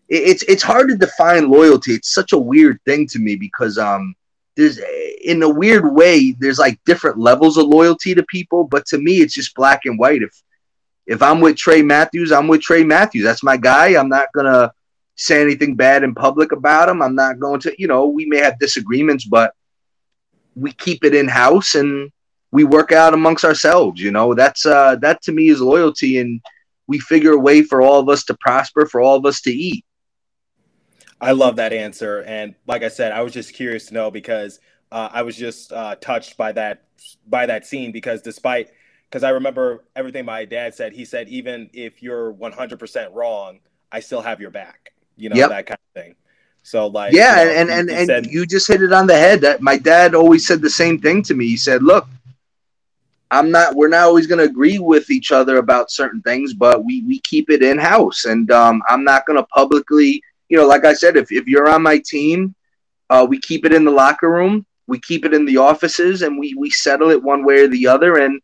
it's, 0.07 0.43
it's 0.43 0.63
hard 0.63 0.87
to 0.89 0.95
define 0.95 1.49
loyalty. 1.49 1.93
It's 1.95 2.13
such 2.13 2.31
a 2.31 2.37
weird 2.37 2.79
thing 2.85 3.05
to 3.07 3.19
me 3.19 3.35
because, 3.35 3.77
um, 3.77 4.15
there's 4.55 4.79
in 5.23 5.41
a 5.43 5.49
weird 5.49 5.93
way 5.93 6.35
there's 6.39 6.59
like 6.59 6.79
different 6.85 7.17
levels 7.17 7.57
of 7.57 7.67
loyalty 7.67 8.13
to 8.13 8.23
people 8.23 8.63
but 8.63 8.85
to 8.85 8.97
me 8.97 9.17
it's 9.17 9.33
just 9.33 9.55
black 9.55 9.81
and 9.85 9.97
white. 9.97 10.21
If 10.21 10.41
if 11.07 11.21
i'm 11.21 11.39
with 11.39 11.57
trey 11.57 11.81
matthews 11.81 12.31
i'm 12.31 12.47
with 12.47 12.61
trey 12.61 12.83
matthews. 12.83 13.23
That's 13.23 13.43
my 13.43 13.57
guy. 13.57 13.99
I'm 13.99 14.09
not 14.09 14.27
gonna 14.33 14.71
say 15.15 15.41
anything 15.41 15.75
bad 15.75 16.03
in 16.03 16.15
public 16.15 16.51
about 16.51 16.89
him. 16.89 17.01
I'm 17.01 17.15
not 17.15 17.39
going 17.39 17.59
to 17.61 17.73
you 17.77 17.87
know 17.87 18.07
we 18.07 18.25
may 18.25 18.37
have 18.37 18.59
disagreements 18.59 19.25
but 19.25 19.53
we 20.55 20.71
keep 20.73 21.05
it 21.05 21.15
in 21.15 21.27
house 21.27 21.75
and 21.75 22.11
we 22.51 22.65
work 22.65 22.91
out 22.91 23.13
amongst 23.13 23.45
ourselves 23.45 24.01
you 24.01 24.11
know? 24.11 24.33
That's 24.33 24.65
uh 24.65 24.95
that 24.97 25.21
to 25.23 25.31
me 25.31 25.49
is 25.49 25.61
loyalty 25.61 26.19
and 26.19 26.41
we 26.87 26.99
figure 26.99 27.31
a 27.31 27.39
way 27.39 27.61
for 27.61 27.81
all 27.81 27.99
of 28.01 28.09
us 28.09 28.25
to 28.25 28.37
prosper 28.41 28.85
for 28.85 28.99
all 28.99 29.15
of 29.15 29.25
us 29.25 29.39
to 29.41 29.51
eat 29.51 29.85
I 31.21 31.31
love 31.31 31.55
that 31.57 31.71
answer. 31.71 32.23
And 32.23 32.55
like 32.67 32.83
I 32.83 32.87
said, 32.87 33.11
I 33.11 33.21
was 33.21 33.31
just 33.31 33.53
curious 33.53 33.85
to 33.87 33.93
know 33.93 34.09
because 34.11 34.59
uh, 34.91 35.09
I 35.11 35.21
was 35.21 35.35
just 35.37 35.71
uh, 35.71 35.95
touched 35.95 36.35
by 36.35 36.51
that 36.53 36.83
by 37.27 37.45
that 37.45 37.65
scene 37.65 37.91
because 37.91 38.21
despite 38.21 38.69
because 39.09 39.23
I 39.23 39.29
remember 39.29 39.85
everything 39.95 40.25
my 40.25 40.45
dad 40.45 40.73
said. 40.73 40.93
He 40.93 41.05
said 41.05 41.29
even 41.29 41.69
if 41.73 42.01
you're 42.01 42.33
100% 42.33 43.13
wrong, 43.13 43.59
I 43.91 43.99
still 43.99 44.21
have 44.21 44.41
your 44.41 44.51
back. 44.51 44.93
You 45.15 45.29
know 45.29 45.35
Yep. 45.35 45.49
that 45.49 45.65
kind 45.67 45.79
of 45.95 46.01
thing. 46.03 46.15
So 46.63 46.87
like 46.87 47.13
yeah 47.13 47.39
you 47.39 47.45
know, 47.45 47.51
and 47.51 47.69
and 47.69 47.89
and 47.89 48.07
said- 48.07 48.25
you 48.27 48.45
just 48.45 48.67
hit 48.67 48.81
it 48.81 48.93
on 48.93 49.07
the 49.07 49.15
head 49.15 49.41
that 49.41 49.61
my 49.61 49.77
dad 49.77 50.15
always 50.15 50.45
said 50.47 50.61
the 50.61 50.69
same 50.69 50.99
thing 50.99 51.21
to 51.23 51.33
me 51.33 51.47
he 51.47 51.57
said 51.57 51.81
look 51.81 52.07
i'm 53.31 53.49
not 53.49 53.75
we're 53.75 53.87
not 53.87 54.01
always 54.03 54.27
going 54.27 54.37
to 54.37 54.45
agree 54.45 54.77
with 54.77 55.09
each 55.09 55.31
other 55.31 55.57
about 55.57 55.89
certain 55.89 56.21
things 56.21 56.53
but 56.53 56.85
we 56.85 57.01
we 57.07 57.19
keep 57.21 57.49
it 57.49 57.63
in 57.63 57.79
house 57.79 58.25
and 58.25 58.51
um, 58.51 58.81
i'm 58.89 59.03
not 59.03 59.25
going 59.25 59.37
to 59.37 59.45
publicly 59.47 60.21
you 60.51 60.57
know 60.57 60.67
like 60.67 60.85
i 60.85 60.93
said 60.93 61.17
if, 61.17 61.31
if 61.31 61.47
you're 61.47 61.69
on 61.69 61.81
my 61.81 61.97
team 62.05 62.53
uh, 63.09 63.25
we 63.27 63.39
keep 63.39 63.65
it 63.65 63.73
in 63.73 63.83
the 63.83 63.91
locker 63.91 64.29
room 64.29 64.65
we 64.91 64.99
keep 64.99 65.25
it 65.25 65.33
in 65.33 65.45
the 65.45 65.55
offices 65.55 66.21
and 66.21 66.37
we 66.37 66.53
we 66.55 66.69
settle 66.69 67.11
it 67.11 67.23
one 67.23 67.45
way 67.45 67.61
or 67.61 67.67
the 67.69 67.87
other. 67.87 68.17
And 68.17 68.41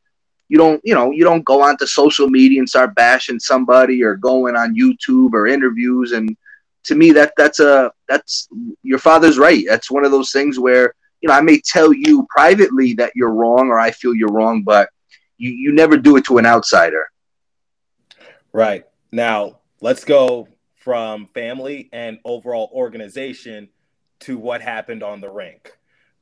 you 0.47 0.57
don't 0.57 0.79
you 0.83 0.95
know 0.95 1.11
you 1.11 1.25
don't 1.25 1.43
go 1.43 1.61
onto 1.61 1.85
social 1.85 2.29
media 2.29 2.59
and 2.59 2.69
start 2.69 2.95
bashing 2.95 3.37
somebody 3.37 4.01
or 4.01 4.15
going 4.15 4.55
on 4.55 4.73
youtube 4.73 5.33
or 5.33 5.45
interviews. 5.45 6.13
And 6.13 6.35
to 6.85 6.95
me 6.95 7.11
that 7.11 7.33
that's 7.35 7.59
a 7.59 7.91
that's 8.07 8.47
your 8.81 8.97
father's 8.97 9.37
right. 9.37 9.65
That's 9.67 9.91
one 9.91 10.05
of 10.05 10.11
those 10.11 10.31
things 10.31 10.57
where 10.57 10.93
you 11.19 11.27
know 11.27 11.35
i 11.35 11.41
may 11.41 11.59
tell 11.59 11.91
you 11.91 12.25
privately 12.29 12.93
that 12.93 13.11
you're 13.13 13.33
wrong 13.33 13.67
or 13.67 13.79
i 13.79 13.91
feel 13.91 14.13
you're 14.13 14.31
wrong 14.31 14.61
but 14.61 14.87
you, 15.39 15.49
you 15.49 15.73
never 15.73 15.97
do 15.97 16.15
it 16.15 16.25
to 16.25 16.37
an 16.37 16.45
outsider. 16.45 17.07
Right. 18.53 18.85
Now, 19.11 19.59
let's 19.81 20.05
go 20.05 20.47
from 20.87 21.25
family 21.25 21.89
and 21.91 22.17
overall 22.23 22.71
organization 22.73 23.67
to 24.21 24.37
what 24.37 24.61
happened 24.61 25.03
on 25.03 25.19
the 25.19 25.29
rink. 25.29 25.77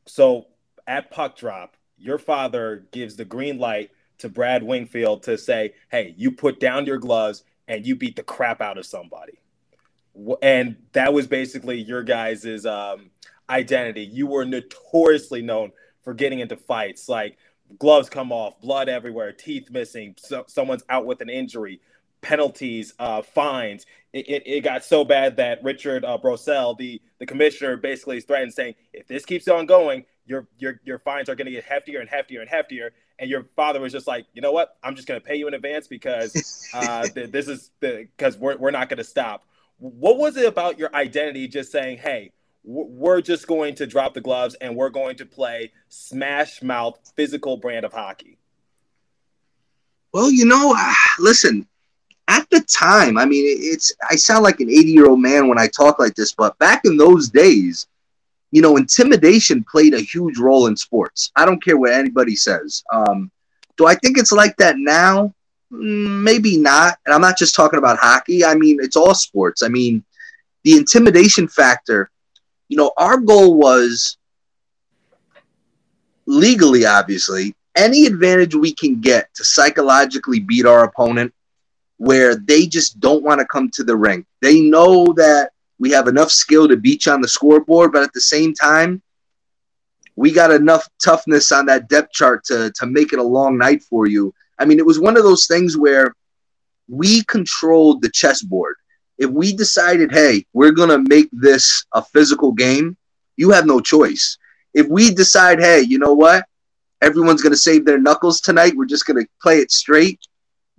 So, 0.07 0.47
at 0.87 1.11
puck 1.11 1.37
drop, 1.37 1.77
your 1.99 2.17
father 2.17 2.87
gives 2.91 3.15
the 3.15 3.25
green 3.25 3.59
light 3.59 3.91
to 4.17 4.27
Brad 4.27 4.63
Wingfield 4.63 5.21
to 5.25 5.37
say, 5.37 5.75
"Hey, 5.91 6.15
you 6.17 6.31
put 6.31 6.59
down 6.59 6.87
your 6.87 6.97
gloves 6.97 7.43
and 7.67 7.85
you 7.85 7.95
beat 7.95 8.15
the 8.15 8.23
crap 8.23 8.59
out 8.59 8.79
of 8.79 8.87
somebody." 8.87 9.39
And 10.41 10.77
that 10.93 11.13
was 11.13 11.27
basically 11.27 11.79
your 11.79 12.01
guys' 12.01 12.65
um, 12.65 13.11
identity. 13.47 14.01
You 14.01 14.25
were 14.25 14.45
notoriously 14.45 15.43
known 15.43 15.73
for 16.01 16.15
getting 16.15 16.39
into 16.39 16.57
fights, 16.57 17.07
like 17.07 17.37
gloves 17.77 18.09
come 18.09 18.31
off, 18.31 18.59
blood 18.61 18.89
everywhere, 18.89 19.31
teeth 19.31 19.69
missing, 19.69 20.15
so, 20.17 20.43
someone's 20.47 20.83
out 20.89 21.05
with 21.05 21.21
an 21.21 21.29
injury, 21.29 21.81
penalties, 22.25 22.91
uh, 22.97 23.21
fines. 23.21 23.85
It, 24.11 24.27
it, 24.27 24.43
it 24.47 24.61
got 24.61 24.83
so 24.83 25.05
bad 25.05 25.37
that 25.37 25.63
Richard 25.63 26.03
uh, 26.03 26.17
the 26.17 26.99
the 27.19 27.25
commissioner, 27.27 27.77
basically 27.77 28.17
is 28.17 28.25
threatened, 28.25 28.51
saying, 28.53 28.73
"If 28.93 29.07
this 29.07 29.25
keeps 29.25 29.47
on 29.47 29.67
going, 29.67 30.05
your 30.25 30.47
your 30.57 30.81
your 30.83 30.97
fines 30.97 31.29
are 31.29 31.35
going 31.35 31.45
to 31.45 31.51
get 31.51 31.65
heftier 31.65 32.01
and 32.01 32.09
heftier 32.09 32.41
and 32.41 32.49
heftier." 32.49 32.89
And 33.19 33.29
your 33.29 33.45
father 33.55 33.79
was 33.79 33.93
just 33.93 34.07
like, 34.07 34.25
"You 34.33 34.41
know 34.41 34.51
what? 34.51 34.75
I'm 34.83 34.95
just 34.95 35.07
going 35.07 35.21
to 35.21 35.25
pay 35.25 35.35
you 35.35 35.47
in 35.47 35.53
advance 35.53 35.87
because 35.87 36.67
uh, 36.73 37.07
th- 37.07 37.31
this 37.31 37.47
is 37.47 37.69
the 37.79 38.07
because 38.17 38.37
we're 38.37 38.57
we're 38.57 38.71
not 38.71 38.89
going 38.89 38.97
to 38.97 39.03
stop." 39.03 39.43
What 39.77 40.17
was 40.17 40.35
it 40.35 40.47
about 40.47 40.79
your 40.79 40.93
identity? 40.95 41.47
Just 41.47 41.71
saying, 41.71 41.99
"Hey." 41.99 42.31
w- 42.65 42.87
We're 42.89 43.21
just 43.21 43.45
going 43.45 43.75
to 43.75 43.85
drop 43.85 44.15
the 44.15 44.21
gloves 44.21 44.55
and 44.55 44.75
we're 44.75 44.89
going 44.89 45.17
to 45.17 45.25
play 45.27 45.71
smash 45.89 46.63
mouth 46.63 46.97
physical 47.15 47.57
brand 47.57 47.85
of 47.85 47.93
hockey. 47.93 48.39
well 50.13 50.31
you 50.31 50.45
know 50.45 50.75
listen 51.19 51.67
at 52.27 52.49
the 52.49 52.61
time 52.61 53.17
i 53.17 53.25
mean 53.25 53.43
it's 53.45 53.93
i 54.09 54.15
sound 54.15 54.43
like 54.43 54.59
an 54.59 54.69
80 54.69 54.91
year 54.91 55.07
old 55.07 55.21
man 55.21 55.47
when 55.47 55.59
i 55.59 55.67
talk 55.67 55.99
like 55.99 56.15
this 56.15 56.33
but 56.33 56.57
back 56.59 56.81
in 56.85 56.97
those 56.97 57.29
days 57.29 57.87
you 58.55 58.61
know 58.61 58.77
intimidation 58.77 59.65
played 59.69 59.93
a 59.93 59.99
huge 59.99 60.37
role 60.37 60.67
in 60.67 60.77
sports. 60.77 61.29
I 61.35 61.45
don't 61.45 61.61
care 61.61 61.75
what 61.77 61.91
anybody 61.91 62.37
says. 62.37 62.85
Um, 62.89 63.29
do 63.75 63.85
i 63.85 63.95
think 63.95 64.17
it's 64.17 64.31
like 64.31 64.55
that 64.57 64.75
now? 64.77 65.33
Mm, 65.73 66.23
maybe 66.23 66.55
not 66.57 66.97
and 67.05 67.13
i'm 67.13 67.19
not 67.19 67.37
just 67.37 67.53
talking 67.53 67.79
about 67.79 67.99
hockey. 67.99 68.45
I 68.45 68.55
mean 68.55 68.77
it's 68.81 68.95
all 68.95 69.13
sports. 69.13 69.61
I 69.61 69.67
mean 69.67 70.05
the 70.63 70.77
intimidation 70.77 71.49
factor 71.49 72.09
you 72.69 72.77
know 72.77 72.93
our 72.95 73.17
goal 73.17 73.57
was 73.57 74.17
legally 76.25 76.85
obviously 76.85 77.53
any 77.75 78.05
advantage 78.05 78.55
we 78.55 78.73
can 78.73 79.01
get 79.01 79.27
to 79.33 79.43
psychologically 79.43 80.39
beat 80.39 80.65
our 80.65 80.85
opponent 80.85 81.33
where 81.97 82.35
they 82.35 82.65
just 82.67 82.99
don't 82.99 83.23
want 83.23 83.39
to 83.39 83.45
come 83.47 83.69
to 83.69 83.83
the 83.83 83.95
ring 83.95 84.25
they 84.41 84.61
know 84.61 85.13
that 85.13 85.51
we 85.79 85.91
have 85.91 86.07
enough 86.07 86.31
skill 86.31 86.67
to 86.67 86.77
beat 86.77 87.05
you 87.05 87.11
on 87.11 87.21
the 87.21 87.27
scoreboard 87.27 87.91
but 87.91 88.03
at 88.03 88.13
the 88.13 88.21
same 88.21 88.53
time 88.53 89.01
we 90.17 90.31
got 90.31 90.51
enough 90.51 90.87
toughness 91.03 91.51
on 91.51 91.65
that 91.65 91.89
depth 91.89 92.11
chart 92.13 92.43
to, 92.45 92.71
to 92.75 92.85
make 92.85 93.11
it 93.11 93.19
a 93.19 93.23
long 93.23 93.57
night 93.57 93.83
for 93.83 94.07
you 94.07 94.33
I 94.57 94.65
mean, 94.65 94.79
it 94.79 94.85
was 94.85 94.99
one 94.99 95.17
of 95.17 95.23
those 95.23 95.47
things 95.47 95.77
where 95.77 96.15
we 96.87 97.23
controlled 97.23 98.01
the 98.01 98.09
chessboard. 98.09 98.75
If 99.17 99.29
we 99.29 99.53
decided, 99.53 100.11
hey, 100.11 100.45
we're 100.53 100.71
going 100.71 100.89
to 100.89 101.09
make 101.09 101.29
this 101.31 101.85
a 101.93 102.03
physical 102.03 102.51
game, 102.51 102.97
you 103.37 103.51
have 103.51 103.65
no 103.65 103.79
choice. 103.79 104.37
If 104.73 104.87
we 104.87 105.13
decide, 105.13 105.59
hey, 105.59 105.81
you 105.81 105.99
know 105.99 106.13
what? 106.13 106.45
Everyone's 107.01 107.41
going 107.41 107.53
to 107.53 107.57
save 107.57 107.85
their 107.85 107.99
knuckles 107.99 108.41
tonight. 108.41 108.75
We're 108.75 108.85
just 108.85 109.05
going 109.05 109.23
to 109.23 109.29
play 109.41 109.59
it 109.59 109.71
straight. 109.71 110.19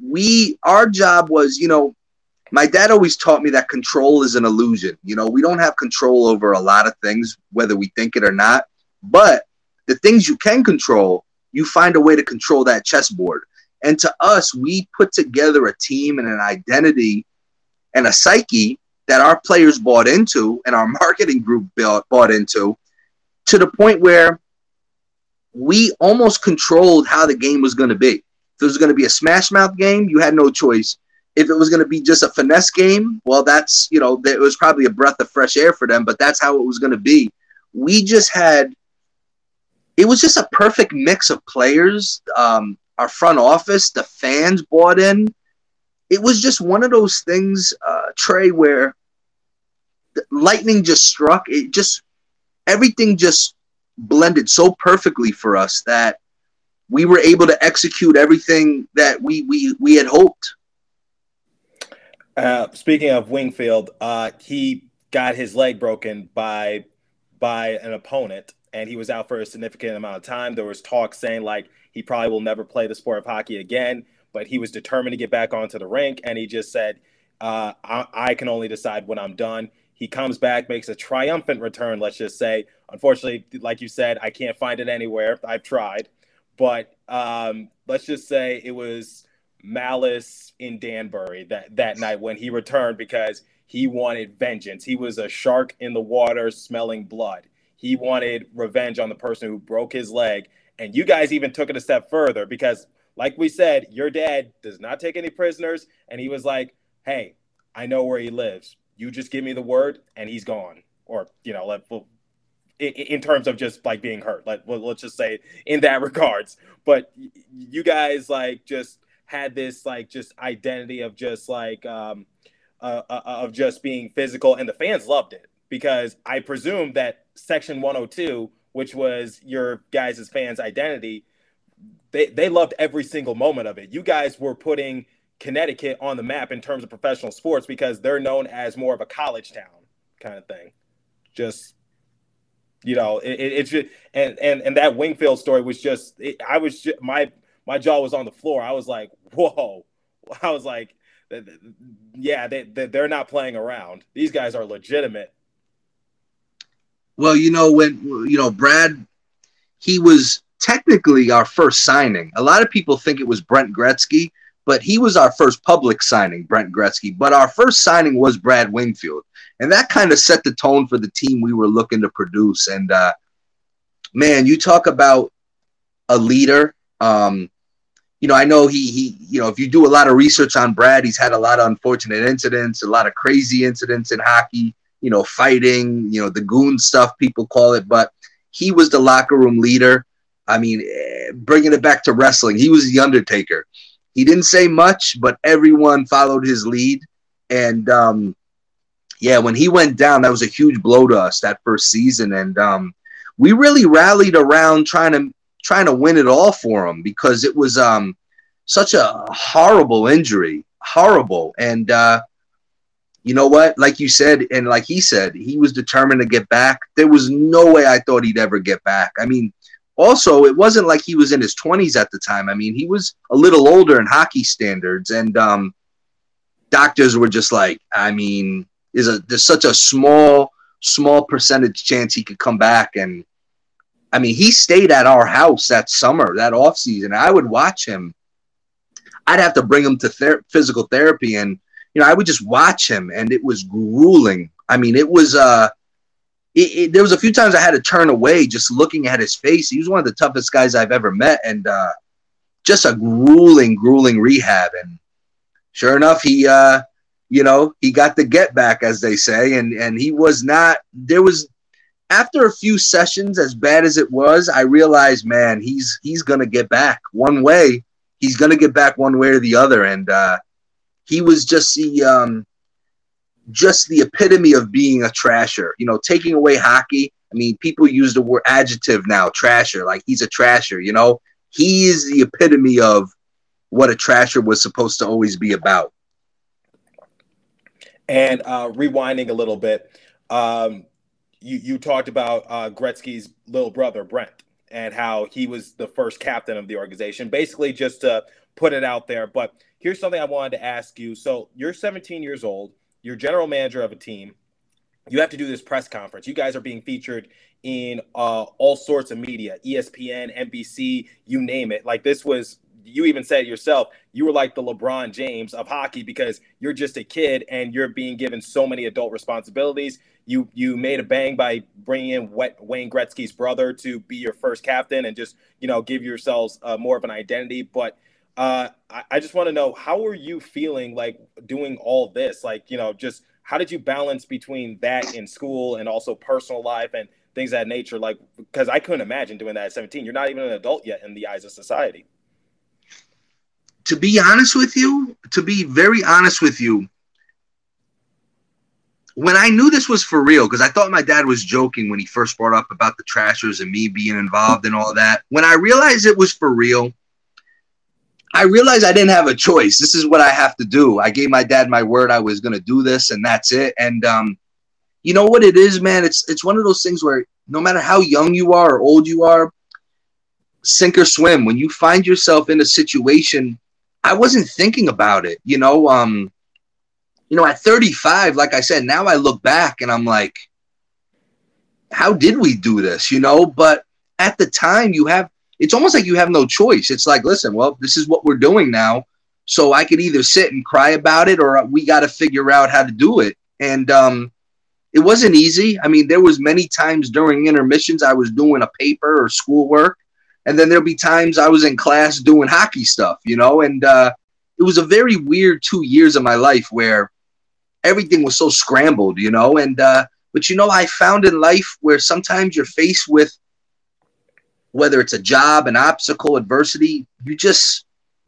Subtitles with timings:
[0.02, 1.94] We, our job was, you know,
[2.52, 4.96] my dad always taught me that control is an illusion.
[5.02, 8.24] You know, we don't have control over a lot of things, whether we think it
[8.24, 8.66] or not.
[9.02, 9.44] But
[9.86, 13.42] the things you can control, you find a way to control that chessboard.
[13.82, 17.26] And to us, we put together a team and an identity
[17.94, 22.76] and a psyche that our players bought into and our marketing group built, bought into.
[23.46, 24.40] to the point where
[25.52, 28.22] we almost controlled how the game was going to be.
[28.56, 30.96] If it was going to be a smash mouth game, you had no choice.
[31.34, 34.40] If it was going to be just a finesse game, well, that's, you know, it
[34.40, 36.92] was probably a breath of fresh air for them, but that's how it was going
[36.92, 37.30] to be.
[37.74, 38.72] We just had,
[39.98, 42.22] it was just a perfect mix of players.
[42.34, 45.28] Um, our front office, the fans bought in.
[46.08, 48.94] It was just one of those things, uh, Trey, where
[50.30, 51.44] lightning just struck.
[51.48, 52.00] It just,
[52.66, 53.54] everything just
[53.98, 56.18] blended so perfectly for us that
[56.88, 60.54] we were able to execute everything that we we we had hoped.
[62.36, 66.84] Uh, speaking of Wingfield, uh, he got his leg broken by
[67.38, 70.54] by an opponent, and he was out for a significant amount of time.
[70.54, 74.04] There was talk saying like he probably will never play the sport of hockey again,
[74.32, 77.00] but he was determined to get back onto the rink, and he just said,
[77.40, 81.62] uh, I, "I can only decide when I'm done." He comes back, makes a triumphant
[81.62, 82.66] return, let's just say.
[82.92, 85.40] Unfortunately, like you said, I can't find it anywhere.
[85.42, 86.10] I've tried.
[86.56, 89.24] But um, let's just say it was
[89.62, 94.84] malice in Danbury that, that night when he returned because he wanted vengeance.
[94.84, 97.46] He was a shark in the water smelling blood.
[97.76, 100.48] He wanted revenge on the person who broke his leg.
[100.78, 104.52] And you guys even took it a step further because, like we said, your dad
[104.62, 105.86] does not take any prisoners.
[106.08, 107.34] And he was like, hey,
[107.74, 111.28] I know where he lives you just give me the word and he's gone or
[111.44, 112.06] you know let well,
[112.78, 116.56] in, terms of just like being hurt Like well, let's just say in that regards.
[116.84, 117.12] But
[117.52, 122.26] you guys like just had this like just identity of just like um
[122.80, 125.46] uh, uh, of just being physical and the fans loved it.
[125.68, 131.24] Because i presume that section 102 which was your guys' fans identity
[132.16, 133.92] they, they loved every single moment of it.
[133.92, 135.04] You guys were putting
[135.38, 139.02] Connecticut on the map in terms of professional sports because they're known as more of
[139.02, 139.84] a college town
[140.20, 140.72] kind of thing.
[141.34, 141.74] Just
[142.86, 146.40] you know, it, it, it's just and and and that Wingfield story was just it,
[146.48, 147.32] I was just, my
[147.66, 148.62] my jaw was on the floor.
[148.62, 149.84] I was like, whoa!
[150.42, 150.94] I was like,
[152.14, 154.04] yeah, they they're not playing around.
[154.14, 155.34] These guys are legitimate.
[157.16, 159.04] Well, you know when you know Brad,
[159.78, 162.30] he was technically our first signing.
[162.36, 164.30] A lot of people think it was Brent Gretzky
[164.66, 167.16] but he was our first public signing, Brent Gretzky.
[167.16, 169.22] But our first signing was Brad Wingfield.
[169.60, 172.68] And that kind of set the tone for the team we were looking to produce.
[172.68, 173.12] And uh,
[174.14, 175.32] man, you talk about
[176.08, 176.74] a leader.
[177.00, 177.50] Um,
[178.20, 180.56] you know, I know he he, you know, if you do a lot of research
[180.56, 184.20] on Brad, he's had a lot of unfortunate incidents, a lot of crazy incidents in
[184.20, 188.10] hockey, you know, fighting, you know, the goon stuff people call it, but
[188.50, 190.04] he was the locker room leader.
[190.48, 193.66] I mean, eh, bringing it back to wrestling, he was the Undertaker.
[194.14, 197.02] He didn't say much, but everyone followed his lead.
[197.50, 198.34] And um,
[199.20, 202.34] yeah, when he went down, that was a huge blow to us that first season.
[202.34, 202.94] And um,
[203.38, 207.54] we really rallied around trying to trying to win it all for him because it
[207.54, 208.16] was um,
[208.66, 211.54] such a horrible injury, horrible.
[211.58, 212.22] And uh,
[213.24, 213.76] you know what?
[213.76, 216.78] Like you said, and like he said, he was determined to get back.
[216.94, 219.10] There was no way I thought he'd ever get back.
[219.18, 219.52] I mean,
[219.96, 222.48] also, it wasn't like he was in his 20s at the time.
[222.48, 225.74] I mean, he was a little older in hockey standards, and um,
[226.70, 228.66] doctors were just like, I mean,
[228.96, 233.24] is a there's such a small small percentage chance he could come back and
[234.12, 237.12] I mean, he stayed at our house that summer, that off season.
[237.12, 238.14] I would watch him.
[239.26, 241.58] I'd have to bring him to ther- physical therapy, and
[241.92, 244.50] you know, I would just watch him, and it was grueling.
[244.68, 245.68] I mean, it was uh,
[246.54, 249.20] it, it, there was a few times I had to turn away just looking at
[249.20, 249.68] his face.
[249.68, 251.92] He was one of the toughest guys I've ever met, and uh,
[252.64, 254.70] just a grueling, grueling rehab.
[254.82, 254.98] And
[255.72, 256.82] sure enough, he, uh,
[257.28, 260.78] you know, he got the get back, as they say, and and he was not.
[260.92, 261.48] There was
[262.10, 266.46] after a few sessions, as bad as it was, I realized, man, he's he's gonna
[266.46, 267.84] get back one way.
[268.18, 270.38] He's gonna get back one way or the other, and uh,
[271.04, 272.46] he was just the um,
[273.50, 275.70] just the epitome of being a trasher.
[275.78, 277.12] You know, taking away hockey.
[277.32, 279.84] I mean, people use the word adjective now, trasher.
[279.84, 280.82] Like he's a trasher.
[280.82, 283.10] You know, he is the epitome of
[283.70, 285.92] what a trasher was supposed to always be about.
[288.08, 289.90] And uh, rewinding a little bit,
[290.30, 290.86] um,
[291.40, 294.30] you you talked about uh, Gretzky's little brother Brent
[294.70, 297.28] and how he was the first captain of the organization.
[297.28, 299.26] Basically, just to put it out there.
[299.26, 301.14] But here's something I wanted to ask you.
[301.14, 302.72] So you're 17 years old
[303.06, 304.34] you're general manager of a team.
[305.08, 306.26] You have to do this press conference.
[306.26, 307.28] You guys are being featured
[307.62, 311.86] in uh, all sorts of media, ESPN, NBC, you name it.
[311.86, 316.02] Like this was, you even said yourself, you were like the LeBron James of hockey
[316.02, 319.98] because you're just a kid and you're being given so many adult responsibilities.
[320.24, 324.62] you you made a bang by bringing in Wayne Gretzky's brother to be your first
[324.62, 327.62] captain and just you know give yourselves uh, more of an identity.
[327.62, 327.98] But
[328.36, 332.44] uh, I, I just want to know how are you feeling like doing all this?
[332.44, 336.62] Like you know, just how did you balance between that in school and also personal
[336.62, 337.98] life and things that nature?
[337.98, 340.04] Like because I couldn't imagine doing that at 17.
[340.04, 342.06] You're not even an adult yet in the eyes of society.
[343.86, 346.88] To be honest with you, to be very honest with you,
[349.14, 351.98] when I knew this was for real, because I thought my dad was joking when
[351.98, 355.22] he first brought up about the trashers and me being involved and all that.
[355.30, 356.92] When I realized it was for real,
[358.34, 359.78] I realized I didn't have a choice.
[359.78, 360.98] This is what I have to do.
[360.98, 363.72] I gave my dad my word I was going to do this, and that's it.
[363.78, 364.36] And um,
[365.02, 366.04] you know what it is, man?
[366.04, 369.06] It's it's one of those things where no matter how young you are or old
[369.06, 369.50] you are,
[370.62, 371.46] sink or swim.
[371.46, 373.58] When you find yourself in a situation,
[374.06, 375.38] I wasn't thinking about it.
[375.44, 376.30] You know, um,
[377.28, 380.36] you know, at 35, like I said, now I look back and I'm like,
[381.90, 383.10] how did we do this?
[383.10, 383.84] You know, but
[384.20, 386.90] at the time, you have it's almost like you have no choice.
[386.90, 389.04] It's like, listen, well, this is what we're doing now.
[389.46, 392.70] So I could either sit and cry about it or we got to figure out
[392.70, 393.36] how to do it.
[393.58, 394.30] And um,
[394.92, 395.80] it wasn't easy.
[395.80, 399.98] I mean, there was many times during intermissions I was doing a paper or schoolwork.
[400.46, 403.84] And then there'll be times I was in class doing hockey stuff, you know, and
[403.84, 404.12] uh,
[404.58, 407.10] it was a very weird two years of my life where
[407.84, 409.58] everything was so scrambled, you know.
[409.58, 413.36] And uh, but you know, I found in life where sometimes you're faced with
[414.72, 417.86] whether it's a job, an obstacle, adversity, you just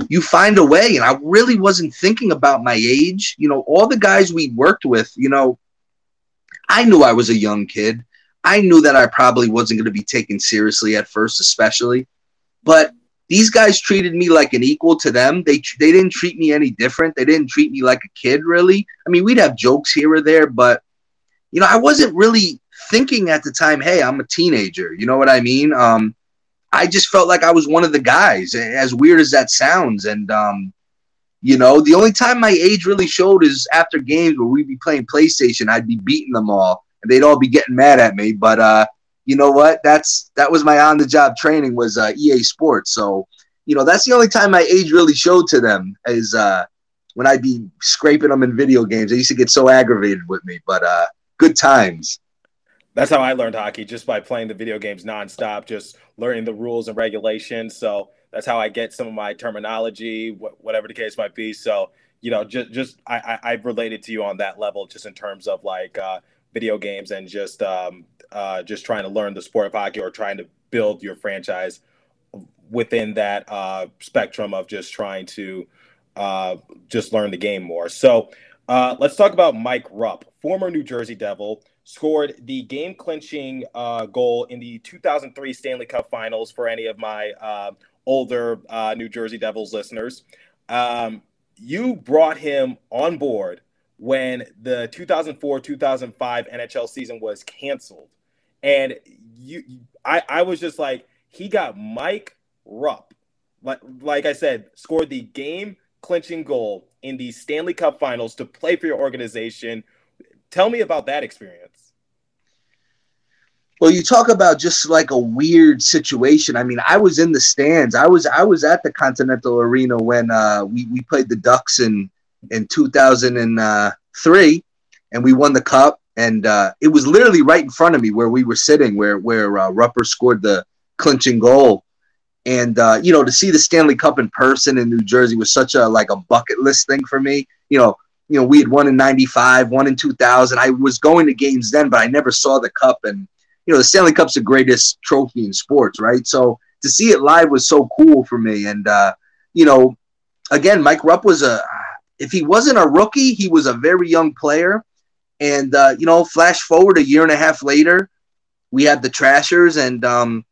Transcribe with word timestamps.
you 0.08 0.22
find 0.22 0.58
a 0.58 0.64
way. 0.64 0.96
And 0.96 1.04
I 1.04 1.18
really 1.22 1.58
wasn't 1.58 1.94
thinking 1.94 2.32
about 2.32 2.64
my 2.64 2.74
age. 2.74 3.36
You 3.38 3.48
know, 3.48 3.60
all 3.60 3.86
the 3.86 3.96
guys 3.96 4.32
we 4.32 4.50
worked 4.50 4.84
with, 4.84 5.12
you 5.16 5.28
know, 5.28 5.58
I 6.68 6.84
knew 6.84 7.02
I 7.02 7.12
was 7.12 7.30
a 7.30 7.36
young 7.36 7.66
kid. 7.66 8.04
I 8.48 8.62
knew 8.62 8.80
that 8.80 8.96
I 8.96 9.06
probably 9.06 9.50
wasn't 9.50 9.78
going 9.78 9.92
to 9.92 10.00
be 10.00 10.02
taken 10.02 10.40
seriously 10.40 10.96
at 10.96 11.06
first, 11.06 11.38
especially. 11.38 12.06
But 12.62 12.92
these 13.28 13.50
guys 13.50 13.78
treated 13.78 14.14
me 14.14 14.30
like 14.30 14.54
an 14.54 14.62
equal 14.62 14.96
to 15.00 15.10
them. 15.10 15.42
They 15.42 15.60
they 15.78 15.92
didn't 15.92 16.12
treat 16.12 16.38
me 16.38 16.52
any 16.52 16.70
different. 16.70 17.14
They 17.14 17.26
didn't 17.26 17.50
treat 17.50 17.70
me 17.70 17.82
like 17.82 18.00
a 18.04 18.18
kid, 18.18 18.40
really. 18.44 18.86
I 19.06 19.10
mean, 19.10 19.24
we'd 19.24 19.36
have 19.36 19.54
jokes 19.54 19.92
here 19.92 20.10
or 20.14 20.22
there, 20.22 20.46
but 20.46 20.82
you 21.50 21.60
know, 21.60 21.66
I 21.68 21.76
wasn't 21.76 22.16
really 22.16 22.58
thinking 22.90 23.28
at 23.28 23.42
the 23.42 23.52
time, 23.52 23.82
"Hey, 23.82 24.02
I'm 24.02 24.20
a 24.20 24.26
teenager." 24.26 24.94
You 24.94 25.04
know 25.04 25.18
what 25.18 25.28
I 25.28 25.40
mean? 25.40 25.74
Um, 25.74 26.14
I 26.72 26.86
just 26.86 27.08
felt 27.08 27.28
like 27.28 27.42
I 27.42 27.52
was 27.52 27.68
one 27.68 27.84
of 27.84 27.92
the 27.92 27.98
guys, 27.98 28.54
as 28.54 28.94
weird 28.94 29.20
as 29.20 29.30
that 29.32 29.50
sounds. 29.50 30.06
And 30.06 30.30
um, 30.30 30.72
you 31.42 31.58
know, 31.58 31.82
the 31.82 31.94
only 31.94 32.12
time 32.12 32.40
my 32.40 32.50
age 32.50 32.86
really 32.86 33.06
showed 33.06 33.44
is 33.44 33.68
after 33.74 33.98
games 33.98 34.38
where 34.38 34.48
we'd 34.48 34.68
be 34.68 34.78
playing 34.82 35.06
PlayStation. 35.06 35.68
I'd 35.68 35.86
be 35.86 36.00
beating 36.02 36.32
them 36.32 36.48
all, 36.48 36.86
and 37.02 37.10
they'd 37.10 37.22
all 37.22 37.38
be 37.38 37.48
getting 37.48 37.74
mad 37.74 38.00
at 38.00 38.14
me. 38.14 38.32
But 38.32 38.58
uh, 38.58 38.86
you 39.24 39.36
know 39.36 39.50
what? 39.50 39.80
That's 39.84 40.30
that 40.36 40.50
was 40.50 40.64
my 40.64 40.78
on 40.78 40.98
the 40.98 41.06
job 41.06 41.36
training 41.36 41.74
was 41.74 41.98
uh, 41.98 42.12
EA 42.16 42.42
Sports. 42.42 42.92
So 42.94 43.26
you 43.66 43.74
know 43.74 43.84
that's 43.84 44.04
the 44.04 44.12
only 44.12 44.28
time 44.28 44.50
my 44.50 44.62
age 44.62 44.92
really 44.92 45.14
showed 45.14 45.46
to 45.48 45.60
them 45.60 45.94
is 46.06 46.34
uh, 46.34 46.64
when 47.14 47.26
I'd 47.26 47.42
be 47.42 47.68
scraping 47.80 48.30
them 48.30 48.42
in 48.42 48.56
video 48.56 48.84
games. 48.84 49.10
They 49.10 49.16
used 49.16 49.28
to 49.28 49.34
get 49.34 49.50
so 49.50 49.68
aggravated 49.68 50.26
with 50.28 50.44
me, 50.44 50.60
but 50.66 50.82
uh, 50.82 51.06
good 51.38 51.56
times. 51.56 52.20
That's 52.94 53.10
how 53.10 53.20
I 53.20 53.34
learned 53.34 53.54
hockey, 53.54 53.84
just 53.84 54.06
by 54.06 54.18
playing 54.18 54.48
the 54.48 54.54
video 54.54 54.78
games 54.78 55.04
nonstop, 55.04 55.66
just 55.66 55.98
learning 56.16 56.44
the 56.44 56.54
rules 56.54 56.88
and 56.88 56.96
regulations. 56.96 57.76
So 57.76 58.10
that's 58.32 58.46
how 58.46 58.58
I 58.58 58.68
get 58.68 58.92
some 58.92 59.06
of 59.06 59.14
my 59.14 59.34
terminology, 59.34 60.32
wh- 60.34 60.64
whatever 60.64 60.88
the 60.88 60.94
case 60.94 61.16
might 61.16 61.34
be. 61.34 61.52
So 61.52 61.90
you 62.20 62.30
know, 62.30 62.44
just 62.44 62.72
just 62.72 63.00
I, 63.06 63.16
I 63.18 63.52
I've 63.52 63.64
related 63.64 64.02
to 64.04 64.12
you 64.12 64.24
on 64.24 64.38
that 64.38 64.58
level, 64.58 64.86
just 64.86 65.06
in 65.06 65.14
terms 65.14 65.46
of 65.46 65.64
like 65.64 65.98
uh, 65.98 66.20
video 66.52 66.78
games 66.78 67.10
and 67.10 67.28
just 67.28 67.62
um, 67.62 68.04
uh, 68.32 68.62
just 68.62 68.84
trying 68.84 69.04
to 69.04 69.08
learn 69.08 69.34
the 69.34 69.42
sport 69.42 69.66
of 69.66 69.72
hockey 69.72 70.00
or 70.00 70.10
trying 70.10 70.36
to 70.38 70.46
build 70.70 71.02
your 71.02 71.16
franchise 71.16 71.80
within 72.70 73.14
that 73.14 73.44
uh, 73.48 73.86
spectrum 74.00 74.52
of 74.52 74.66
just 74.66 74.92
trying 74.92 75.26
to 75.26 75.66
uh, 76.16 76.56
just 76.88 77.12
learn 77.12 77.30
the 77.30 77.36
game 77.36 77.62
more. 77.62 77.88
So 77.88 78.30
uh, 78.68 78.96
let's 78.98 79.16
talk 79.16 79.32
about 79.32 79.56
Mike 79.56 79.86
Rupp, 79.90 80.24
former 80.40 80.70
New 80.70 80.82
Jersey 80.82 81.14
Devil, 81.14 81.62
scored 81.84 82.34
the 82.42 82.62
game 82.62 82.94
clinching 82.94 83.64
uh, 83.74 84.04
goal 84.06 84.44
in 84.44 84.60
the 84.60 84.78
2003 84.80 85.52
Stanley 85.54 85.86
Cup 85.86 86.10
Finals 86.10 86.50
for 86.50 86.68
any 86.68 86.86
of 86.86 86.98
my 86.98 87.32
uh, 87.40 87.70
older 88.04 88.60
New 88.96 89.08
Jersey 89.08 89.38
Devils 89.38 89.72
listeners. 89.72 90.24
Um, 90.68 91.22
you 91.56 91.94
brought 91.94 92.36
him 92.36 92.76
on 92.90 93.16
board 93.16 93.62
when 93.98 94.44
the 94.62 94.88
2004 94.88 95.60
2005 95.60 96.46
NHL 96.46 96.88
season 96.88 97.20
was 97.20 97.42
canceled 97.44 98.08
and 98.62 98.96
you, 99.36 99.62
I, 100.04 100.22
I 100.28 100.42
was 100.42 100.60
just 100.60 100.78
like, 100.78 101.06
he 101.28 101.48
got 101.48 101.76
Mike 101.76 102.36
Rupp, 102.64 103.14
like, 103.62 103.80
like 104.00 104.26
I 104.26 104.32
said, 104.32 104.66
scored 104.74 105.10
the 105.10 105.22
game 105.22 105.76
clinching 106.00 106.44
goal 106.44 106.88
in 107.02 107.16
the 107.16 107.32
Stanley 107.32 107.74
Cup 107.74 107.98
Finals 107.98 108.34
to 108.36 108.44
play 108.44 108.76
for 108.76 108.86
your 108.86 108.98
organization. 108.98 109.84
Tell 110.50 110.70
me 110.70 110.80
about 110.80 111.06
that 111.06 111.22
experience. 111.22 111.92
Well, 113.80 113.92
you 113.92 114.02
talk 114.02 114.28
about 114.28 114.58
just 114.58 114.88
like 114.88 115.12
a 115.12 115.18
weird 115.18 115.82
situation. 115.82 116.56
I 116.56 116.64
mean, 116.64 116.80
I 116.86 116.96
was 116.96 117.20
in 117.20 117.30
the 117.30 117.40
stands. 117.40 117.94
I 117.94 118.08
was 118.08 118.26
I 118.26 118.42
was 118.42 118.64
at 118.64 118.82
the 118.82 118.92
Continental 118.92 119.60
Arena 119.60 119.96
when 119.96 120.32
uh, 120.32 120.64
we 120.64 120.86
we 120.86 121.02
played 121.02 121.28
the 121.28 121.36
Ducks 121.36 121.78
in 121.78 122.10
in 122.50 122.66
2003, 122.68 124.64
and 125.12 125.24
we 125.24 125.32
won 125.32 125.52
the 125.52 125.62
cup 125.62 126.00
and 126.18 126.46
uh, 126.46 126.72
it 126.80 126.88
was 126.88 127.06
literally 127.06 127.42
right 127.42 127.62
in 127.62 127.70
front 127.70 127.94
of 127.94 128.02
me 128.02 128.10
where 128.10 128.28
we 128.28 128.42
were 128.42 128.56
sitting, 128.56 128.96
where 128.96 129.18
where 129.18 129.56
uh, 129.56 129.70
Rupper 129.70 130.04
scored 130.04 130.42
the 130.42 130.64
clinching 130.96 131.38
goal, 131.38 131.84
and 132.44 132.76
uh, 132.76 132.98
you 133.00 133.12
know 133.12 133.22
to 133.22 133.30
see 133.30 133.52
the 133.52 133.58
Stanley 133.58 133.94
Cup 133.94 134.18
in 134.18 134.28
person 134.30 134.78
in 134.78 134.90
New 134.90 135.00
Jersey 135.00 135.36
was 135.36 135.52
such 135.52 135.76
a 135.76 135.88
like 135.88 136.10
a 136.10 136.16
bucket 136.16 136.58
list 136.58 136.88
thing 136.88 137.04
for 137.04 137.20
me. 137.20 137.46
You 137.68 137.78
know, 137.78 137.96
you 138.28 138.40
know 138.40 138.44
we 138.44 138.58
had 138.58 138.66
won 138.66 138.88
in 138.88 138.96
'95, 138.96 139.68
won 139.68 139.86
in 139.86 139.94
2000. 139.94 140.58
I 140.58 140.70
was 140.70 140.98
going 140.98 141.26
to 141.26 141.34
games 141.34 141.70
then, 141.70 141.88
but 141.88 142.00
I 142.00 142.08
never 142.08 142.32
saw 142.32 142.58
the 142.58 142.70
cup, 142.70 142.98
and 143.04 143.28
you 143.66 143.72
know 143.72 143.78
the 143.78 143.84
Stanley 143.84 144.12
Cup's 144.12 144.34
the 144.34 144.40
greatest 144.40 145.00
trophy 145.02 145.44
in 145.44 145.52
sports, 145.52 146.00
right? 146.00 146.26
So 146.26 146.58
to 146.82 146.88
see 146.90 147.10
it 147.10 147.20
live 147.20 147.48
was 147.48 147.68
so 147.68 147.88
cool 147.96 148.24
for 148.24 148.38
me, 148.38 148.66
and 148.66 148.88
uh, 148.88 149.14
you 149.54 149.66
know, 149.66 149.96
again, 150.50 150.82
Mike 150.82 151.04
Rupp 151.04 151.24
was 151.24 151.42
a 151.42 151.62
if 152.18 152.32
he 152.32 152.42
wasn't 152.42 152.78
a 152.78 152.86
rookie, 152.86 153.34
he 153.34 153.48
was 153.48 153.66
a 153.66 153.74
very 153.74 154.08
young 154.08 154.34
player 154.34 154.84
and 155.40 155.74
uh, 155.74 155.94
you 155.98 156.06
know, 156.06 156.24
flash 156.24 156.60
forward 156.60 156.98
a 156.98 157.04
year 157.04 157.22
and 157.22 157.30
a 157.30 157.36
half 157.36 157.62
later, 157.62 158.10
we 158.70 158.84
had 158.84 159.02
the 159.02 159.08
Trashers, 159.08 159.76
and 159.76 160.04
um, 160.04 160.44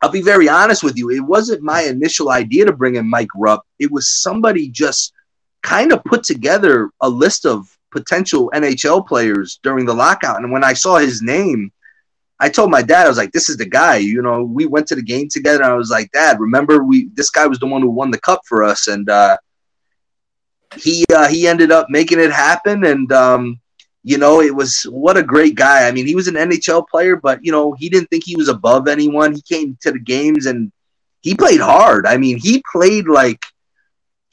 I'll 0.00 0.10
be 0.10 0.22
very 0.22 0.48
honest 0.48 0.82
with 0.82 0.96
you, 0.96 1.10
it 1.10 1.20
wasn't 1.20 1.62
my 1.62 1.82
initial 1.82 2.30
idea 2.30 2.64
to 2.64 2.72
bring 2.72 2.96
in 2.96 3.08
Mike 3.08 3.28
Rupp. 3.34 3.62
It 3.78 3.90
was 3.90 4.08
somebody 4.08 4.68
just 4.68 5.12
kind 5.62 5.92
of 5.92 6.04
put 6.04 6.22
together 6.22 6.90
a 7.00 7.08
list 7.08 7.46
of 7.46 7.66
potential 7.90 8.50
NHL 8.54 9.06
players 9.06 9.58
during 9.62 9.86
the 9.86 9.94
lockout, 9.94 10.42
and 10.42 10.52
when 10.52 10.64
I 10.64 10.72
saw 10.72 10.98
his 10.98 11.22
name. 11.22 11.70
I 12.40 12.48
told 12.48 12.68
my 12.68 12.82
dad, 12.82 13.06
I 13.06 13.08
was 13.08 13.16
like, 13.16 13.30
"This 13.30 13.48
is 13.48 13.56
the 13.56 13.64
guy." 13.64 13.96
You 13.98 14.20
know, 14.20 14.42
we 14.42 14.66
went 14.66 14.88
to 14.88 14.96
the 14.96 15.02
game 15.02 15.28
together. 15.28 15.62
And 15.62 15.72
I 15.72 15.76
was 15.76 15.90
like, 15.90 16.10
"Dad, 16.10 16.40
remember 16.40 16.82
we? 16.82 17.08
This 17.14 17.30
guy 17.30 17.46
was 17.46 17.60
the 17.60 17.66
one 17.66 17.80
who 17.80 17.88
won 17.88 18.10
the 18.10 18.18
cup 18.18 18.40
for 18.44 18.64
us." 18.64 18.88
And 18.88 19.08
uh, 19.08 19.38
he 20.76 21.04
uh, 21.14 21.28
he 21.28 21.46
ended 21.46 21.70
up 21.70 21.88
making 21.90 22.20
it 22.20 22.32
happen. 22.32 22.84
And 22.84 23.10
um, 23.12 23.60
you 24.02 24.18
know, 24.18 24.40
it 24.40 24.54
was 24.54 24.82
what 24.90 25.16
a 25.16 25.22
great 25.22 25.54
guy. 25.54 25.88
I 25.88 25.92
mean, 25.92 26.06
he 26.06 26.14
was 26.14 26.28
an 26.28 26.34
NHL 26.34 26.86
player, 26.88 27.16
but 27.16 27.44
you 27.44 27.52
know, 27.52 27.72
he 27.72 27.88
didn't 27.88 28.10
think 28.10 28.24
he 28.24 28.36
was 28.36 28.48
above 28.48 28.88
anyone. 28.88 29.34
He 29.34 29.42
came 29.42 29.76
to 29.82 29.92
the 29.92 29.98
games 29.98 30.46
and 30.46 30.70
he 31.22 31.34
played 31.34 31.60
hard. 31.60 32.06
I 32.06 32.18
mean, 32.18 32.38
he 32.38 32.62
played 32.70 33.08
like 33.08 33.40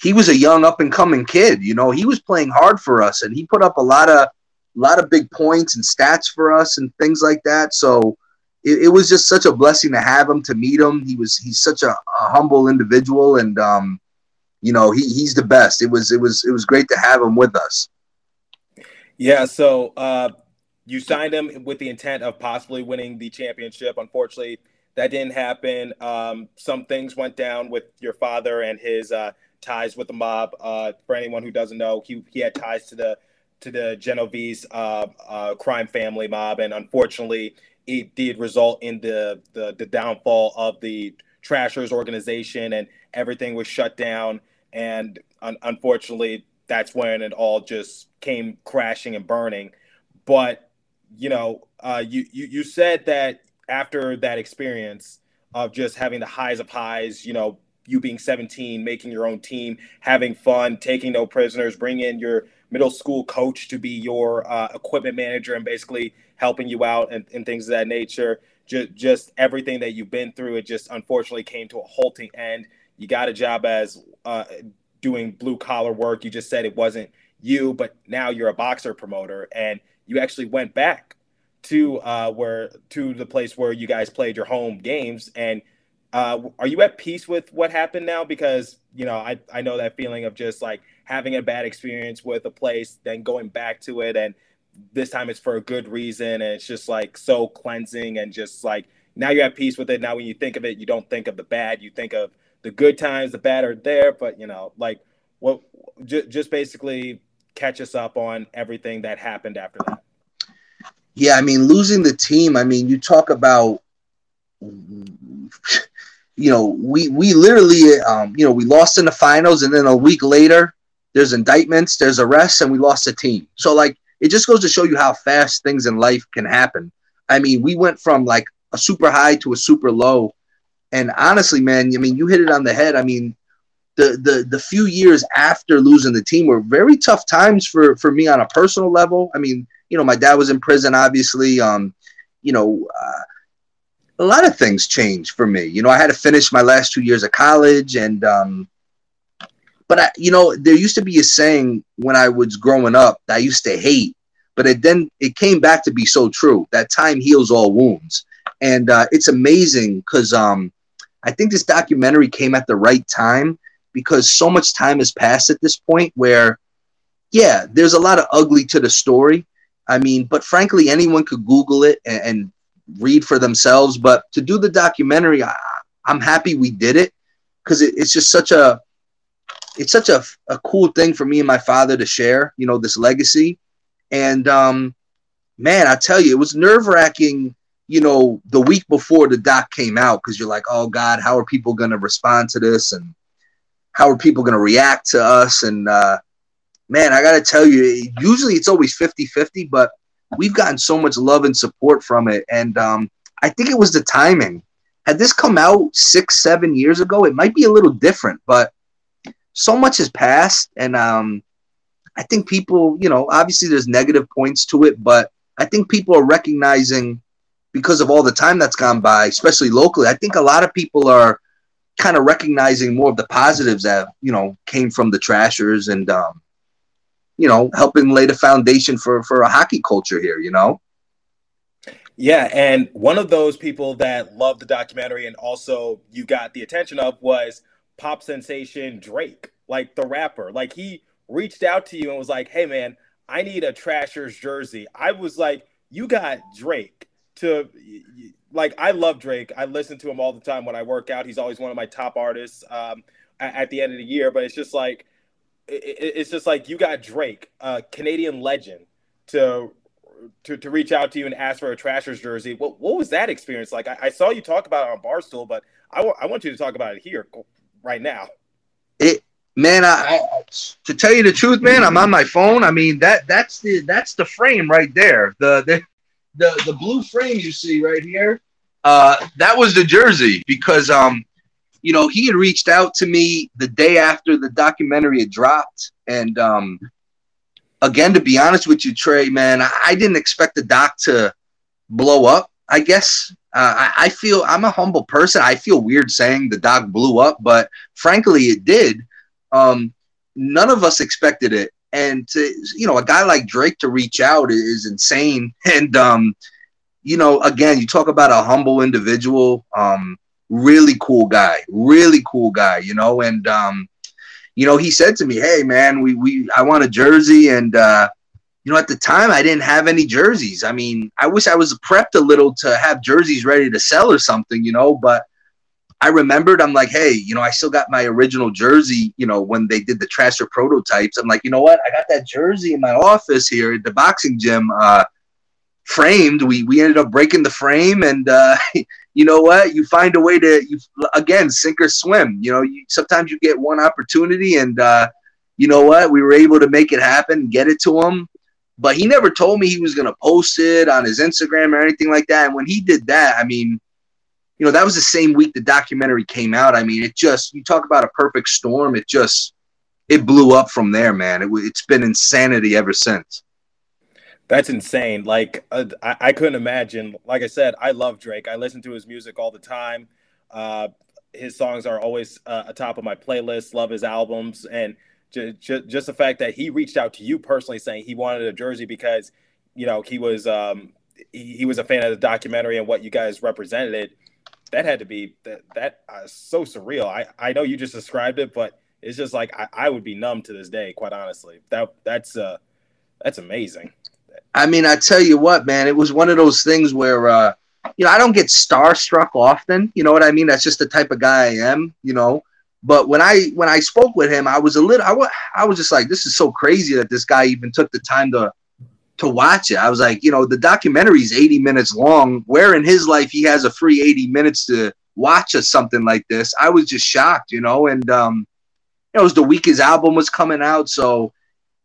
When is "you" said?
1.63-1.75, 14.61-14.73, 20.85-20.99, 51.17-51.29, 52.07-52.25, 52.31-52.45, 52.45-52.63, 57.25-57.33, 57.85-57.99, 66.67-66.83, 72.97-73.07, 76.23-76.31, 77.41-77.73, 80.05-80.19, 83.71-83.87, 86.67-86.81, 88.93-89.05, 100.25-100.33, 100.77-100.85, 101.81-101.89, 104.39-104.47, 112.87-112.97, 114.61-115.49, 118.37-118.45, 124.83-124.97, 132.17-132.27, 139.91-139.97, 142.41-142.53, 145.65-145.83, 150.15-150.31, 182.57-182.67, 186.21-186.31, 187.91-188.01, 197.65-198.11, 212.99-213.09, 224.21-224.31, 227.37-227.47, 230.39-230.51, 236.11-236.25, 241.97-242.09, 245.89-246.07, 256.69-256.77, 261.19-261.25, 264.29-264.41, 266.43-266.51, 271.13-271.23, 277.39-277.51, 281.81-281.93, 288.85-288.93, 302.75-302.87, 307.03-307.17, 307.79-307.87, 312.79-312.93, 314.55-314.65, 318.63-318.71, 324.63-324.71, 327.11-327.35, 329.17-329.27, 331.43-331.51, 339.13-339.25, 339.75-339.85, 340.67-340.79, 342.41-342.51, 342.63-342.83, 343.29-343.37, 345.57-345.67, 354.61-354.65, 357.51-357.63, 377.23-377.39, 379.73-379.87, 383.03-383.09, 387.63-387.77, 395.21-395.37, 397.97-398.05, 399.95-400.03, 402.03-402.13, 410.23-410.31, 417.51-417.61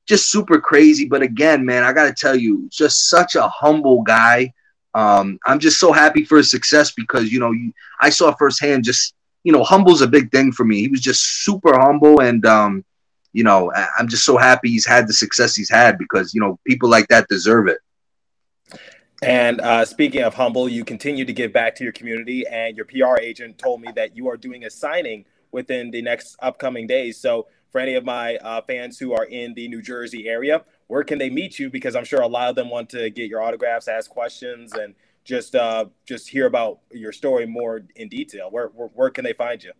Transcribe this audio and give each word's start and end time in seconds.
just 0.07 0.30
super 0.30 0.59
crazy. 0.59 1.05
But 1.05 1.20
again, 1.20 1.64
man, 1.64 1.84
I 1.84 1.93
got 1.93 2.07
to 2.07 2.14
tell 2.14 2.34
you, 2.34 2.68
just 2.72 3.11
such 3.11 3.34
a 3.34 3.47
humble 3.49 4.03
guy. 4.03 4.55
Um, 4.95 5.39
I'm 5.47 5.59
just 5.59 5.78
so 5.78 5.93
happy 5.93 6.24
for 6.24 6.39
his 6.39 6.51
success 6.51 6.93
because 6.93 7.30
you 7.30 7.39
know 7.39 7.51
you, 7.51 7.70
I 8.01 8.09
saw 8.09 8.34
firsthand 8.34 8.84
just 8.84 9.14
you 9.45 9.53
know 9.53 9.62
humble's 9.62 10.01
a 10.01 10.09
big 10.09 10.32
thing 10.32 10.53
for 10.53 10.64
me. 10.64 10.80
He 10.80 10.89
was 10.89 11.03
just 11.03 11.45
super 11.45 11.78
humble 11.78 12.22
and 12.22 12.47
um, 12.47 12.82
you 13.37 13.45
know, 13.45 13.70
I'm 13.99 14.09
just 14.09 14.24
so 14.24 14.39
happy 14.39 14.70
he's 14.70 14.87
had 14.87 15.07
the 15.07 15.12
success 15.12 15.55
he's 15.55 15.68
had 15.68 15.99
because, 15.99 16.32
you 16.32 16.41
know, 16.41 16.59
people 16.66 16.89
like 16.89 17.07
that 17.09 17.28
deserve 17.28 17.68
it. 17.68 17.76
And 19.22 19.61
uh, 19.61 19.84
speaking 19.84 20.22
of 20.22 20.32
humble, 20.32 20.70
you 20.70 20.87
continue 20.87 21.26
to 21.26 21.32
give 21.34 21.53
back 21.53 21.74
to 21.76 21.84
your 21.84 21.93
community, 21.93 22.47
and 22.47 22.78
your 22.78 22.87
PR 22.87 23.20
agent 23.20 23.59
told 23.59 23.82
me 23.82 23.89
that 23.95 24.16
you 24.16 24.26
are 24.30 24.39
doing 24.39 24.64
a 24.64 24.70
signing 24.70 25.26
within 25.53 25.91
the 25.91 26.01
next 26.01 26.37
upcoming 26.41 26.87
days. 26.87 27.18
So, 27.18 27.47
for 27.70 27.78
any 27.78 27.95
of 27.95 28.07
my 28.07 28.37
uh, 28.37 28.62
fans 28.62 28.99
who 28.99 29.12
are 29.12 29.24
in 29.24 29.53
the 29.53 29.68
New 29.68 29.82
Jersey 29.82 30.28
area, 30.28 30.64
where 30.87 31.05
can 31.05 31.18
they 31.18 31.28
meet 31.28 31.59
you? 31.59 31.68
Because 31.68 31.95
I'm 31.95 32.05
sure 32.05 32.22
a 32.22 32.26
lot 32.26 32.49
of 32.49 32.57
them 32.57 32.70
want 32.70 32.89
to 32.91 33.11
get 33.11 33.28
your 33.28 33.43
autographs, 33.43 33.87
ask 33.87 34.11
questions, 34.11 34.72
and 34.72 34.95
just 35.24 35.55
uh, 35.55 35.87
just 36.07 36.28
hear 36.28 36.47
about 36.47 36.80
your 36.91 37.12
story 37.12 37.45
more 37.45 37.82
in 37.97 38.09
detail. 38.09 38.51
Where, 38.51 38.68
where, 38.68 38.89
where 38.95 39.11
can 39.11 39.24
they 39.24 39.34
find 39.34 39.62
you? 39.62 39.72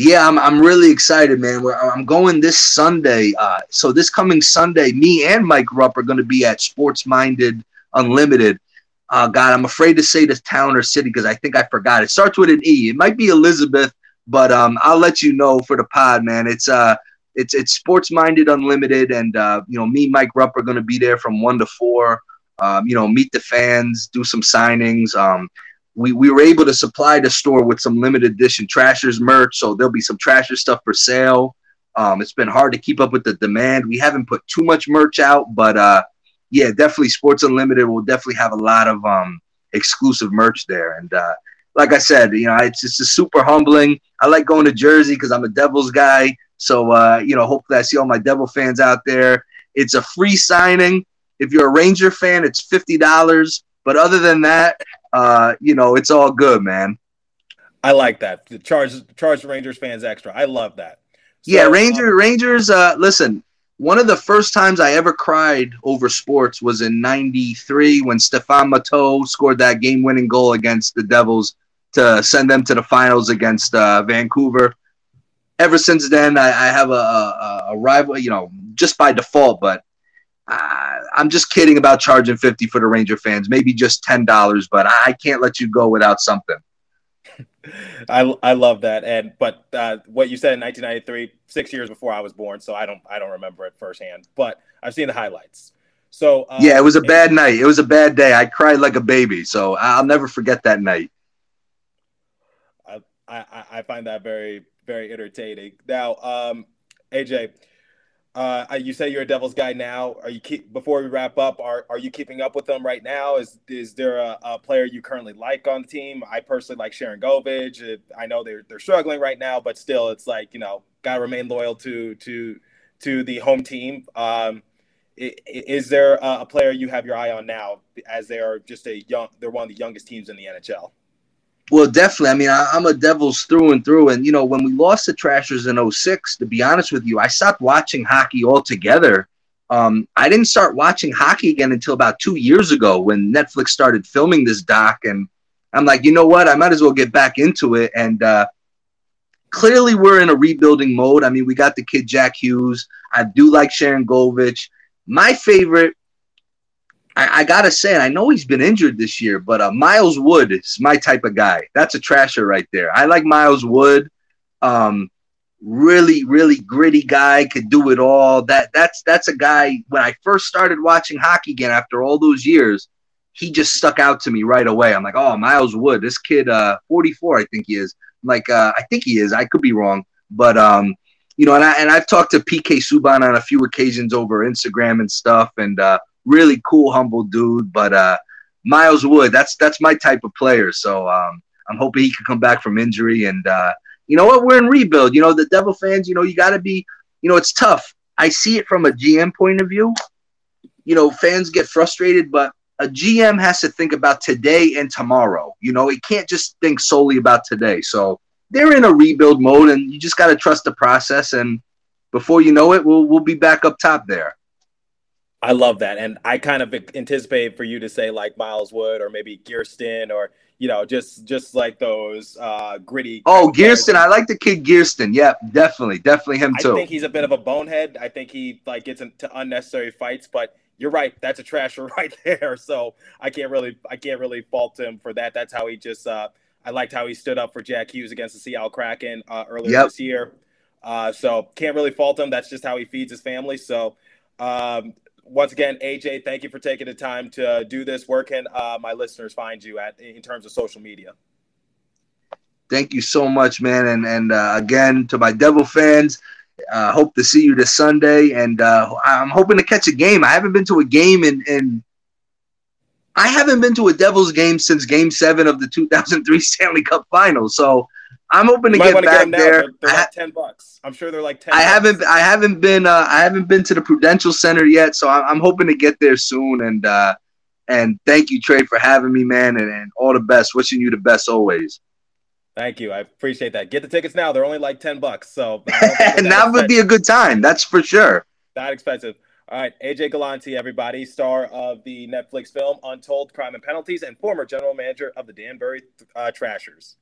Yeah, 0.00 0.28
I'm, 0.28 0.38
I'm 0.38 0.60
really 0.60 0.92
excited, 0.92 1.40
man. 1.40 1.60
I'm 1.82 2.04
going 2.04 2.40
this 2.40 2.56
Sunday. 2.56 3.32
Uh, 3.36 3.58
so 3.68 3.90
this 3.90 4.10
coming 4.10 4.40
Sunday, 4.40 4.92
me 4.92 5.24
and 5.26 5.44
Mike 5.44 5.72
Rupp 5.72 5.96
are 5.96 6.04
going 6.04 6.18
to 6.18 6.24
be 6.24 6.44
at 6.44 6.60
Sports 6.60 7.04
Minded 7.04 7.64
Unlimited. 7.94 8.60
Uh, 9.10 9.26
God, 9.26 9.52
I'm 9.52 9.64
afraid 9.64 9.96
to 9.96 10.04
say 10.04 10.24
the 10.24 10.36
town 10.36 10.76
or 10.76 10.84
city 10.84 11.08
because 11.08 11.24
I 11.24 11.34
think 11.34 11.56
I 11.56 11.64
forgot. 11.64 12.04
It 12.04 12.10
starts 12.10 12.38
with 12.38 12.48
an 12.48 12.60
E. 12.64 12.90
It 12.90 12.94
might 12.94 13.16
be 13.16 13.30
Elizabeth, 13.30 13.92
but 14.28 14.52
um, 14.52 14.78
I'll 14.82 14.98
let 15.00 15.20
you 15.20 15.32
know 15.32 15.58
for 15.66 15.76
the 15.76 15.84
pod, 15.92 16.22
man. 16.22 16.46
It's 16.46 16.68
uh, 16.68 16.94
it's 17.34 17.54
it's 17.54 17.72
Sports 17.72 18.12
Minded 18.12 18.48
Unlimited, 18.48 19.10
and 19.10 19.34
uh, 19.34 19.62
you 19.66 19.80
know, 19.80 19.86
me, 19.86 20.08
Mike 20.08 20.30
Rupp 20.36 20.56
are 20.56 20.62
going 20.62 20.76
to 20.76 20.82
be 20.82 20.98
there 20.98 21.18
from 21.18 21.42
one 21.42 21.58
to 21.58 21.66
four. 21.66 22.20
Um, 22.60 22.86
you 22.86 22.94
know, 22.94 23.08
meet 23.08 23.32
the 23.32 23.40
fans, 23.40 24.08
do 24.12 24.22
some 24.22 24.42
signings. 24.42 25.16
Um, 25.16 25.48
we, 25.98 26.12
we 26.12 26.30
were 26.30 26.40
able 26.40 26.64
to 26.64 26.72
supply 26.72 27.18
the 27.18 27.28
store 27.28 27.64
with 27.64 27.80
some 27.80 28.00
limited 28.00 28.30
edition 28.30 28.68
Trashers 28.68 29.20
merch. 29.20 29.58
So 29.58 29.74
there'll 29.74 29.92
be 29.92 30.00
some 30.00 30.16
Trasher 30.16 30.56
stuff 30.56 30.80
for 30.84 30.94
sale. 30.94 31.56
Um, 31.96 32.22
it's 32.22 32.32
been 32.32 32.46
hard 32.46 32.72
to 32.72 32.78
keep 32.78 33.00
up 33.00 33.12
with 33.12 33.24
the 33.24 33.34
demand. 33.34 33.84
We 33.84 33.98
haven't 33.98 34.28
put 34.28 34.46
too 34.46 34.62
much 34.62 34.86
merch 34.88 35.18
out, 35.18 35.56
but 35.56 35.76
uh, 35.76 36.04
yeah, 36.50 36.68
definitely 36.68 37.08
Sports 37.08 37.42
Unlimited 37.42 37.88
will 37.88 38.02
definitely 38.02 38.36
have 38.36 38.52
a 38.52 38.56
lot 38.56 38.86
of 38.86 39.04
um, 39.04 39.40
exclusive 39.72 40.32
merch 40.32 40.66
there. 40.68 40.98
And 40.98 41.12
uh, 41.12 41.34
like 41.74 41.92
I 41.92 41.98
said, 41.98 42.32
you 42.32 42.46
know, 42.46 42.56
it's 42.58 42.80
just 42.80 42.98
super 43.12 43.42
humbling. 43.42 43.98
I 44.20 44.28
like 44.28 44.46
going 44.46 44.66
to 44.66 44.72
Jersey 44.72 45.14
because 45.14 45.32
I'm 45.32 45.42
a 45.42 45.48
Devils 45.48 45.90
guy. 45.90 46.36
So, 46.58 46.92
uh, 46.92 47.20
you 47.26 47.34
know, 47.34 47.44
hopefully 47.44 47.80
I 47.80 47.82
see 47.82 47.96
all 47.96 48.06
my 48.06 48.18
Devil 48.18 48.46
fans 48.46 48.78
out 48.78 49.00
there. 49.04 49.44
It's 49.74 49.94
a 49.94 50.02
free 50.02 50.36
signing. 50.36 51.04
If 51.40 51.50
you're 51.50 51.66
a 51.66 51.72
Ranger 51.72 52.12
fan, 52.12 52.44
it's 52.44 52.64
$50. 52.68 53.62
But 53.84 53.96
other 53.96 54.18
than 54.20 54.42
that, 54.42 54.80
uh, 55.12 55.54
you 55.60 55.74
know, 55.74 55.96
it's 55.96 56.10
all 56.10 56.32
good, 56.32 56.62
man. 56.62 56.98
I 57.82 57.92
like 57.92 58.20
that. 58.20 58.46
The 58.46 58.58
charge 58.58 58.94
charge 59.16 59.44
Rangers 59.44 59.78
fans 59.78 60.04
extra. 60.04 60.32
I 60.34 60.44
love 60.44 60.76
that. 60.76 61.00
So, 61.42 61.52
yeah, 61.52 61.66
Ranger 61.66 62.08
um, 62.08 62.18
Rangers. 62.18 62.70
Uh, 62.70 62.96
listen, 62.98 63.42
one 63.76 63.98
of 63.98 64.06
the 64.06 64.16
first 64.16 64.52
times 64.52 64.80
I 64.80 64.92
ever 64.92 65.12
cried 65.12 65.72
over 65.84 66.08
sports 66.08 66.60
was 66.60 66.80
in 66.80 67.00
'93 67.00 68.02
when 68.02 68.18
Stéphane 68.18 68.72
Matteau 68.72 69.26
scored 69.26 69.58
that 69.58 69.80
game-winning 69.80 70.28
goal 70.28 70.54
against 70.54 70.94
the 70.94 71.02
Devils 71.02 71.54
to 71.92 72.22
send 72.22 72.50
them 72.50 72.64
to 72.64 72.74
the 72.74 72.82
finals 72.82 73.30
against 73.30 73.74
uh, 73.74 74.02
Vancouver. 74.02 74.74
Ever 75.58 75.78
since 75.78 76.08
then, 76.08 76.36
I, 76.36 76.48
I 76.48 76.66
have 76.66 76.90
a, 76.90 76.92
a, 76.92 77.64
a 77.70 77.76
rival, 77.76 78.18
you 78.18 78.30
know, 78.30 78.50
just 78.74 78.98
by 78.98 79.12
default, 79.12 79.60
but 79.60 79.82
uh, 80.48 80.98
I'm 81.14 81.28
just 81.28 81.50
kidding 81.50 81.76
about 81.76 82.00
charging 82.00 82.36
50 82.36 82.66
for 82.66 82.80
the 82.80 82.86
Ranger 82.86 83.16
fans. 83.16 83.48
Maybe 83.48 83.72
just 83.74 84.02
$10, 84.04 84.68
but 84.70 84.86
I 84.86 85.14
can't 85.22 85.42
let 85.42 85.60
you 85.60 85.68
go 85.68 85.88
without 85.88 86.20
something. 86.20 86.56
I, 88.08 88.34
I 88.42 88.54
love 88.54 88.80
that. 88.80 89.04
And, 89.04 89.32
but 89.38 89.66
uh, 89.72 89.98
what 90.06 90.30
you 90.30 90.36
said 90.36 90.54
in 90.54 90.60
1993, 90.60 91.32
six 91.46 91.72
years 91.72 91.88
before 91.90 92.12
I 92.12 92.20
was 92.20 92.32
born. 92.32 92.60
So 92.60 92.74
I 92.74 92.86
don't, 92.86 93.02
I 93.08 93.18
don't 93.18 93.32
remember 93.32 93.66
it 93.66 93.74
firsthand, 93.76 94.26
but 94.36 94.60
I've 94.82 94.94
seen 94.94 95.06
the 95.06 95.12
highlights. 95.12 95.72
So, 96.10 96.44
uh, 96.44 96.58
yeah, 96.62 96.78
it 96.78 96.82
was 96.82 96.96
a 96.96 97.02
bad 97.02 97.32
night. 97.32 97.54
It 97.54 97.66
was 97.66 97.78
a 97.78 97.84
bad 97.84 98.16
day. 98.16 98.32
I 98.32 98.46
cried 98.46 98.80
like 98.80 98.96
a 98.96 99.00
baby. 99.00 99.44
So 99.44 99.76
I'll 99.76 100.06
never 100.06 100.26
forget 100.26 100.62
that 100.62 100.80
night. 100.80 101.10
I, 102.86 103.00
I, 103.28 103.64
I 103.70 103.82
find 103.82 104.06
that 104.06 104.22
very, 104.22 104.64
very 104.86 105.12
entertaining. 105.12 105.72
Now, 105.86 106.14
um, 106.16 106.64
AJ, 107.12 107.50
uh, 108.38 108.78
you 108.80 108.92
say 108.92 109.08
you're 109.08 109.22
a 109.22 109.26
Devils 109.26 109.52
guy 109.52 109.72
now. 109.72 110.14
Are 110.22 110.30
you 110.30 110.38
keep 110.38 110.72
before 110.72 111.02
we 111.02 111.08
wrap 111.08 111.38
up? 111.38 111.58
Are 111.58 111.84
are 111.90 111.98
you 111.98 112.08
keeping 112.08 112.40
up 112.40 112.54
with 112.54 112.66
them 112.66 112.86
right 112.86 113.02
now? 113.02 113.34
Is 113.34 113.58
is 113.66 113.94
there 113.94 114.18
a, 114.18 114.38
a 114.42 114.58
player 114.60 114.84
you 114.84 115.02
currently 115.02 115.32
like 115.32 115.66
on 115.66 115.82
the 115.82 115.88
team? 115.88 116.22
I 116.30 116.38
personally 116.38 116.78
like 116.78 116.92
Sharangovich. 116.92 117.98
I 118.16 118.26
know 118.26 118.44
they're 118.44 118.62
they're 118.68 118.78
struggling 118.78 119.18
right 119.18 119.40
now, 119.40 119.58
but 119.58 119.76
still, 119.76 120.10
it's 120.10 120.28
like 120.28 120.54
you 120.54 120.60
know, 120.60 120.84
gotta 121.02 121.20
remain 121.20 121.48
loyal 121.48 121.74
to 121.76 122.14
to 122.14 122.60
to 123.00 123.24
the 123.24 123.38
home 123.38 123.64
team. 123.64 124.06
Um, 124.14 124.62
is 125.16 125.88
there 125.88 126.16
a 126.22 126.46
player 126.46 126.70
you 126.70 126.86
have 126.86 127.04
your 127.04 127.16
eye 127.16 127.32
on 127.32 127.44
now, 127.44 127.80
as 128.08 128.28
they 128.28 128.38
are 128.38 128.60
just 128.60 128.86
a 128.86 129.02
young? 129.08 129.30
They're 129.40 129.50
one 129.50 129.64
of 129.64 129.68
the 129.68 129.80
youngest 129.80 130.06
teams 130.06 130.28
in 130.28 130.36
the 130.36 130.44
NHL. 130.44 130.92
Well, 131.70 131.86
definitely. 131.90 132.30
I 132.30 132.34
mean, 132.34 132.48
I, 132.48 132.66
am 132.74 132.86
a 132.86 132.94
Devils 132.94 133.42
through 133.42 133.72
and 133.72 133.84
through. 133.84 134.08
And, 134.10 134.24
you 134.24 134.32
know, 134.32 134.44
when 134.44 134.64
we 134.64 134.72
lost 134.72 135.06
the 135.06 135.12
Trashers 135.12 135.66
in 135.66 135.90
06, 135.90 136.36
to 136.38 136.46
be 136.46 136.62
honest 136.62 136.92
with 136.92 137.04
you, 137.04 137.18
I 137.18 137.26
stopped 137.26 137.60
watching 137.60 138.04
hockey 138.04 138.44
altogether 138.44 139.28
Um, 139.70 140.08
I 140.16 140.28
didn't 140.28 140.46
start 140.46 140.74
watching 140.74 141.12
hockey 141.12 141.50
again 141.50 141.72
until 141.72 141.92
about 141.92 142.18
two 142.18 142.36
years 142.36 142.72
ago 142.72 143.00
when 143.00 143.32
Netflix 143.32 143.68
started 143.68 144.06
filming 144.06 144.44
this 144.44 144.62
doc, 144.62 145.00
and 145.04 145.28
I'm 145.74 145.84
like, 145.84 146.04
you 146.04 146.12
know 146.12 146.26
what? 146.26 146.48
I 146.48 146.54
might 146.54 146.72
as 146.72 146.80
well 146.80 146.92
get 146.92 147.12
back 147.12 147.36
into 147.36 147.74
it. 147.74 147.90
And 147.94 148.22
uh, 148.22 148.46
clearly, 149.50 149.94
we're 149.94 150.20
in 150.22 150.30
a 150.30 150.34
rebuilding 150.34 150.96
mode. 150.96 151.22
I 151.22 151.28
mean, 151.28 151.44
we 151.44 151.54
got 151.54 151.76
the 151.76 151.84
kid 151.84 152.06
Jack 152.06 152.36
Hughes. 152.36 152.88
I 153.12 153.24
do 153.24 153.50
like 153.50 153.70
Sharangovich. 153.70 154.70
My 155.06 155.34
favorite, 155.34 155.94
I, 157.18 157.40
I 157.40 157.44
gotta 157.44 157.70
say, 157.72 157.96
I 157.96 158.08
know 158.08 158.28
he's 158.28 158.44
been 158.44 158.62
injured 158.62 158.96
this 158.96 159.20
year, 159.20 159.40
but 159.40 159.60
uh, 159.60 159.72
Miles 159.72 160.20
Wood 160.20 160.52
is 160.52 160.76
my 160.78 160.96
type 160.96 161.24
of 161.24 161.34
guy. 161.34 161.66
That's 161.74 161.96
a 161.96 162.00
trasher 162.00 162.46
right 162.46 162.66
there. 162.72 162.94
I 162.96 163.06
like 163.06 163.24
Miles 163.24 163.64
Wood. 163.64 164.08
Um, 164.62 165.10
really, 165.60 166.22
really 166.24 166.60
gritty 166.60 167.02
guy, 167.02 167.46
could 167.46 167.70
do 167.70 167.90
it 167.90 167.98
all. 167.98 168.42
That 168.42 168.70
that's 168.72 169.02
that's 169.02 169.26
a 169.26 169.36
guy. 169.36 169.82
When 169.88 170.00
I 170.00 170.14
first 170.22 170.46
started 170.46 170.80
watching 170.80 171.18
hockey 171.18 171.50
again 171.50 171.72
after 171.72 172.04
all 172.04 172.20
those 172.20 172.46
years, 172.46 172.86
he 173.32 173.50
just 173.50 173.74
stuck 173.74 173.98
out 173.98 174.20
to 174.20 174.30
me 174.30 174.44
right 174.44 174.68
away. 174.68 174.94
I'm 174.94 175.02
like, 175.02 175.16
oh, 175.16 175.36
Miles 175.36 175.74
Wood, 175.74 176.02
this 176.02 176.18
kid, 176.18 176.48
uh, 176.48 176.78
44, 176.86 177.40
I 177.40 177.44
think 177.46 177.64
he 177.66 177.74
is. 177.74 177.96
I'm 178.22 178.28
like, 178.28 178.48
uh, 178.48 178.72
I 178.76 178.82
think 178.90 179.02
he 179.02 179.18
is. 179.18 179.32
I 179.32 179.44
could 179.44 179.60
be 179.60 179.72
wrong, 179.72 180.04
but 180.30 180.56
um, 180.56 180.94
you 181.36 181.46
know, 181.46 181.56
and 181.56 181.64
I 181.64 181.72
and 181.80 181.90
I've 181.90 182.06
talked 182.06 182.30
to 182.30 182.38
PK 182.38 182.76
Subban 182.76 183.22
on 183.28 183.34
a 183.34 183.40
few 183.40 183.58
occasions 183.64 184.14
over 184.14 184.48
Instagram 184.48 185.00
and 185.00 185.10
stuff, 185.10 185.50
and 185.56 185.80
uh, 185.80 185.98
really 186.28 186.62
cool, 186.68 186.92
humble 186.92 187.24
dude. 187.24 187.72
But 187.72 187.92
uh, 187.92 188.18
Miles 188.64 189.04
Wood, 189.04 189.32
that's 189.32 189.56
that's 189.56 189.80
my 189.80 189.94
type 189.94 190.20
of 190.24 190.34
player. 190.34 190.72
So 190.72 191.08
um, 191.08 191.42
I'm 191.68 191.78
hoping 191.78 192.04
he 192.04 192.12
can 192.14 192.24
come 192.24 192.40
back 192.40 192.62
from 192.62 192.78
injury 192.78 193.24
and 193.24 193.46
uh, 193.46 193.72
you 194.08 194.16
know 194.16 194.26
what? 194.26 194.42
We're 194.42 194.58
in 194.58 194.66
rebuild. 194.66 195.14
You 195.14 195.20
know, 195.20 195.34
the 195.34 195.46
Devil 195.46 195.74
fans, 195.74 196.08
you 196.08 196.14
know, 196.14 196.22
you 196.22 196.34
got 196.34 196.50
to 196.50 196.58
be, 196.58 196.84
you 197.20 197.30
know, 197.30 197.36
it's 197.36 197.52
tough. 197.52 197.94
I 198.16 198.30
see 198.30 198.58
it 198.58 198.66
from 198.66 198.86
a 198.86 198.90
GM 198.90 199.32
point 199.34 199.60
of 199.60 199.68
view. 199.68 199.94
You 200.84 200.94
know, 200.94 201.10
fans 201.10 201.50
get 201.50 201.66
frustrated, 201.66 202.30
but 202.30 202.52
a 202.78 202.88
GM 202.88 203.38
has 203.38 203.60
to 203.60 203.68
think 203.68 203.92
about 203.92 204.22
today 204.22 204.76
and 204.78 204.90
tomorrow. 204.90 205.54
You 205.60 205.72
know, 205.72 205.90
it 205.90 206.02
can't 206.02 206.28
just 206.28 206.56
think 206.62 206.80
solely 206.80 207.18
about 207.18 207.42
today. 207.44 207.82
So 207.82 208.18
they're 208.50 208.74
in 208.74 208.84
a 208.84 208.92
rebuild 208.92 209.42
mode, 209.42 209.68
and 209.68 209.92
you 209.92 209.98
just 209.98 210.16
got 210.16 210.28
to 210.28 210.36
trust 210.36 210.64
the 210.64 210.72
process. 210.72 211.34
And 211.34 211.60
before 212.10 212.40
you 212.40 212.52
know 212.52 212.72
it, 212.72 212.84
we'll 212.84 213.04
we'll 213.04 213.20
be 213.20 213.34
back 213.34 213.66
up 213.66 213.78
top 213.78 214.06
there. 214.08 214.37
I 215.40 215.52
love 215.52 215.78
that, 215.80 215.98
and 215.98 216.18
I 216.24 216.38
kind 216.38 216.62
of 216.62 216.74
anticipate 216.94 217.56
for 217.56 217.64
you 217.64 217.78
to 217.80 217.88
say 217.88 218.10
like 218.10 218.36
Miles 218.36 218.72
Wood 218.72 219.00
or 219.00 219.08
maybe 219.08 219.38
Gearston 219.38 220.10
or 220.10 220.30
you 220.58 220.66
know, 220.66 220.84
just 220.84 221.24
just 221.24 221.54
like 221.54 221.78
those 221.78 222.36
uh, 222.40 222.78
gritty. 222.78 223.22
Oh, 223.26 223.52
Gearston, 223.54 223.94
I 223.94 224.08
like 224.08 224.26
the 224.26 224.36
kid 224.36 224.64
Gearston. 224.64 225.14
Yeah, 225.14 225.34
definitely, 225.52 226.00
definitely 226.00 226.38
him 226.38 226.54
too. 226.60 226.72
I 226.72 226.74
think 226.74 226.90
he's 226.90 227.04
a 227.04 227.08
bit 227.08 227.24
of 227.24 227.30
a 227.30 227.36
bonehead. 227.36 227.96
I 228.00 228.08
think 228.08 228.30
he 228.30 228.60
like 228.66 228.84
gets 228.84 229.00
into 229.00 229.30
unnecessary 229.38 229.92
fights, 229.92 230.28
but 230.30 230.56
you're 230.76 230.90
right. 230.90 231.14
That's 231.20 231.38
a 231.38 231.44
trasher 231.44 231.88
right 231.96 232.16
there. 232.24 232.56
So 232.56 232.94
I 233.20 233.30
can't 233.30 233.50
really, 233.50 233.76
I 233.88 233.96
can't 233.96 234.18
really 234.18 234.42
fault 234.42 234.78
him 234.78 234.98
for 234.98 235.12
that. 235.14 235.32
That's 235.32 235.52
how 235.52 235.66
he 235.66 235.76
just. 235.76 236.06
Uh, 236.06 236.28
I 236.64 236.70
liked 236.70 236.92
how 236.92 237.06
he 237.06 237.14
stood 237.14 237.38
up 237.38 237.52
for 237.52 237.62
Jack 237.62 237.92
Hughes 237.92 238.10
against 238.10 238.34
the 238.34 238.40
Seattle 238.40 238.68
Kraken 238.68 239.22
uh, 239.28 239.44
earlier 239.48 239.70
yep. 239.70 239.86
this 239.86 240.00
year. 240.00 240.32
Uh, 240.82 241.12
so 241.12 241.48
can't 241.54 241.76
really 241.76 241.92
fault 241.92 242.18
him. 242.18 242.30
That's 242.30 242.50
just 242.50 242.64
how 242.64 242.76
he 242.76 242.84
feeds 242.84 243.12
his 243.12 243.20
family. 243.20 243.56
So 243.56 243.96
um, 244.40 244.94
once 245.30 245.52
again, 245.52 245.78
AJ, 245.82 246.24
thank 246.24 246.42
you 246.42 246.48
for 246.48 246.58
taking 246.58 246.86
the 246.86 246.94
time 246.94 247.30
to 247.30 247.64
do 247.64 247.84
this. 247.84 248.08
Where 248.08 248.24
can 248.24 248.46
uh, 248.52 248.78
my 248.80 248.92
listeners 248.92 249.32
find 249.32 249.62
you 249.62 249.78
at 249.78 250.00
in 250.00 250.22
terms 250.22 250.46
of 250.46 250.52
social 250.52 250.80
media? 250.80 251.12
Thank 252.70 252.92
you 252.92 253.00
so 253.00 253.28
much, 253.28 253.60
man. 253.60 253.86
And 253.86 254.06
and 254.06 254.32
uh, 254.32 254.54
again 254.56 255.06
to 255.08 255.18
my 255.18 255.32
Devil 255.32 255.64
fans, 255.64 256.20
uh, 256.70 256.92
hope 256.92 257.14
to 257.14 257.24
see 257.24 257.44
you 257.44 257.54
this 257.54 257.74
Sunday. 257.74 258.32
And 258.32 258.60
uh, 258.60 258.94
I'm 259.04 259.30
hoping 259.30 259.56
to 259.56 259.64
catch 259.64 259.88
a 259.88 259.92
game. 259.92 260.24
I 260.24 260.28
haven't 260.28 260.52
been 260.52 260.66
to 260.66 260.80
a 260.80 260.84
game 260.84 261.24
in 261.24 261.42
in 261.46 261.82
I 263.16 263.28
haven't 263.28 263.60
been 263.60 263.74
to 263.74 263.88
a 263.88 263.92
Devils 263.92 264.30
game 264.30 264.58
since 264.58 264.84
Game 264.84 265.10
Seven 265.10 265.48
of 265.48 265.60
the 265.60 265.66
2003 265.66 266.40
Stanley 266.40 266.82
Cup 266.82 267.06
Finals. 267.10 267.56
So 267.56 267.88
I'm 268.30 268.46
hoping 268.46 268.72
to 268.72 268.78
get 268.78 268.94
back 269.04 269.04
get 269.04 269.30
there. 269.30 269.64
They're, 269.80 269.90
like 269.90 270.10
ten 270.10 270.30
bucks. 270.30 270.80
I'm 270.84 270.92
sure 270.92 271.10
they're 271.10 271.22
like 271.22 271.40
ten. 271.40 271.54
I 271.54 271.58
bucks. 271.58 271.66
haven't. 271.66 272.04
I 272.04 272.18
haven't 272.18 272.60
been. 272.60 272.86
Uh, 272.86 273.06
I 273.08 273.20
haven't 273.22 273.48
been 273.48 273.64
to 273.64 273.74
the 273.74 273.80
Prudential 273.80 274.32
Center 274.32 274.66
yet, 274.66 274.94
so 274.94 275.08
I'm, 275.08 275.24
I'm 275.24 275.40
hoping 275.40 275.66
to 275.68 275.74
get 275.74 275.98
there 276.00 276.16
soon. 276.16 276.62
And 276.62 276.84
uh, 276.84 277.14
and 277.68 277.98
thank 278.04 278.30
you, 278.30 278.40
Trey, 278.40 278.64
for 278.64 278.78
having 278.78 279.12
me, 279.12 279.24
man, 279.24 279.56
and, 279.56 279.70
and 279.70 279.90
all 279.96 280.12
the 280.12 280.20
best. 280.20 280.54
Wishing 280.54 280.80
you 280.80 280.90
the 280.90 280.98
best 280.98 281.28
always. 281.28 281.80
Thank 282.56 282.80
you. 282.80 282.92
I 282.92 282.98
appreciate 283.00 283.52
that. 283.52 283.70
Get 283.70 283.82
the 283.82 283.88
tickets 283.88 284.14
now. 284.14 284.32
They're 284.32 284.44
only 284.44 284.58
like 284.58 284.80
ten 284.80 284.98
bucks, 284.98 285.30
so 285.30 285.62
and 285.66 286.26
that 286.30 286.50
would 286.50 286.68
be 286.68 286.80
a 286.80 286.84
good 286.84 287.06
time. 287.06 287.40
That's 287.40 287.64
for 287.64 287.82
sure. 287.82 288.26
Not 288.56 288.72
expensive. 288.72 289.16
All 289.50 289.58
right, 289.58 289.72
AJ 289.82 290.10
Galante, 290.10 290.54
everybody, 290.54 291.06
star 291.06 291.46
of 291.46 291.82
the 291.84 292.06
Netflix 292.06 292.52
film 292.52 292.76
Untold 292.82 293.32
Crime 293.32 293.54
and 293.54 293.62
Penalties, 293.62 294.02
and 294.02 294.18
former 294.18 294.44
general 294.44 294.74
manager 294.74 295.10
of 295.16 295.26
the 295.26 295.32
Danbury 295.32 295.80
uh, 296.14 296.30
Trashers. 296.30 296.96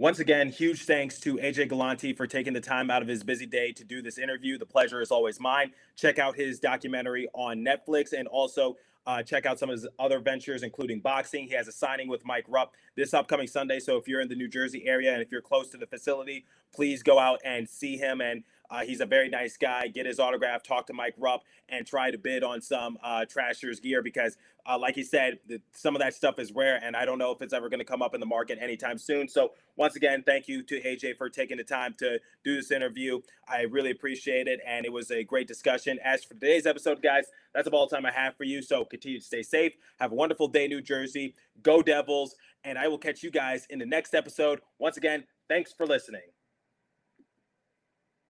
Once 0.00 0.18
again, 0.18 0.48
huge 0.48 0.84
thanks 0.84 1.20
to 1.20 1.36
AJ 1.36 1.68
Galante 1.68 2.14
for 2.14 2.26
taking 2.26 2.54
the 2.54 2.60
time 2.60 2.90
out 2.90 3.02
of 3.02 3.08
his 3.08 3.22
busy 3.22 3.44
day 3.44 3.70
to 3.70 3.84
do 3.84 4.00
this 4.00 4.16
interview. 4.16 4.56
The 4.56 4.64
pleasure 4.64 5.02
is 5.02 5.10
always 5.10 5.38
mine. 5.38 5.72
Check 5.94 6.18
out 6.18 6.34
his 6.34 6.58
documentary 6.58 7.28
on 7.34 7.58
Netflix 7.58 8.14
and 8.14 8.26
also 8.26 8.78
uh, 9.06 9.22
check 9.22 9.44
out 9.44 9.58
some 9.58 9.68
of 9.68 9.74
his 9.74 9.86
other 9.98 10.18
ventures, 10.18 10.62
including 10.62 11.00
boxing. 11.00 11.46
He 11.46 11.54
has 11.54 11.68
a 11.68 11.72
signing 11.72 12.08
with 12.08 12.24
Mike 12.24 12.46
Rupp 12.48 12.72
this 12.96 13.12
upcoming 13.12 13.46
Sunday. 13.46 13.78
So 13.78 13.98
if 13.98 14.08
you're 14.08 14.22
in 14.22 14.28
the 14.28 14.34
New 14.34 14.48
Jersey 14.48 14.86
area 14.86 15.12
and 15.12 15.20
if 15.20 15.30
you're 15.30 15.42
close 15.42 15.68
to 15.72 15.76
the 15.76 15.86
facility, 15.86 16.46
please 16.74 17.02
go 17.02 17.18
out 17.18 17.38
and 17.44 17.68
see 17.68 17.98
him. 17.98 18.22
And 18.22 18.42
uh, 18.70 18.80
he's 18.84 19.00
a 19.00 19.06
very 19.06 19.28
nice 19.28 19.56
guy. 19.56 19.88
Get 19.88 20.06
his 20.06 20.20
autograph, 20.20 20.62
talk 20.62 20.86
to 20.86 20.92
Mike 20.92 21.14
Rupp, 21.18 21.42
and 21.68 21.86
try 21.86 22.10
to 22.10 22.18
bid 22.18 22.44
on 22.44 22.60
some 22.60 22.98
uh, 23.02 23.24
Trashers 23.24 23.80
gear 23.80 24.02
because, 24.02 24.36
uh, 24.66 24.78
like 24.78 24.94
he 24.94 25.02
said, 25.02 25.38
the, 25.48 25.60
some 25.72 25.96
of 25.96 26.00
that 26.00 26.14
stuff 26.14 26.38
is 26.38 26.52
rare, 26.52 26.80
and 26.82 26.96
I 26.96 27.04
don't 27.04 27.18
know 27.18 27.32
if 27.32 27.42
it's 27.42 27.52
ever 27.52 27.68
going 27.68 27.80
to 27.80 27.84
come 27.84 28.02
up 28.02 28.14
in 28.14 28.20
the 28.20 28.26
market 28.26 28.58
anytime 28.60 28.96
soon. 28.98 29.28
So, 29.28 29.52
once 29.76 29.96
again, 29.96 30.22
thank 30.24 30.46
you 30.46 30.62
to 30.62 30.80
AJ 30.80 31.16
for 31.16 31.28
taking 31.28 31.56
the 31.56 31.64
time 31.64 31.94
to 31.98 32.20
do 32.44 32.56
this 32.56 32.70
interview. 32.70 33.20
I 33.48 33.62
really 33.62 33.90
appreciate 33.90 34.46
it, 34.46 34.60
and 34.66 34.86
it 34.86 34.92
was 34.92 35.10
a 35.10 35.24
great 35.24 35.48
discussion. 35.48 35.98
As 36.04 36.22
for 36.22 36.34
today's 36.34 36.66
episode, 36.66 37.02
guys, 37.02 37.24
that's 37.54 37.66
about 37.66 37.78
all 37.78 37.88
the 37.88 37.96
time 37.96 38.06
I 38.06 38.12
have 38.12 38.36
for 38.36 38.44
you. 38.44 38.62
So, 38.62 38.84
continue 38.84 39.18
to 39.18 39.24
stay 39.24 39.42
safe. 39.42 39.72
Have 39.98 40.12
a 40.12 40.14
wonderful 40.14 40.48
day, 40.48 40.68
New 40.68 40.80
Jersey. 40.80 41.34
Go 41.62 41.82
Devils, 41.82 42.36
and 42.64 42.78
I 42.78 42.88
will 42.88 42.98
catch 42.98 43.22
you 43.22 43.30
guys 43.30 43.66
in 43.70 43.80
the 43.80 43.86
next 43.86 44.14
episode. 44.14 44.60
Once 44.78 44.96
again, 44.96 45.24
thanks 45.48 45.72
for 45.72 45.86
listening. 45.86 46.22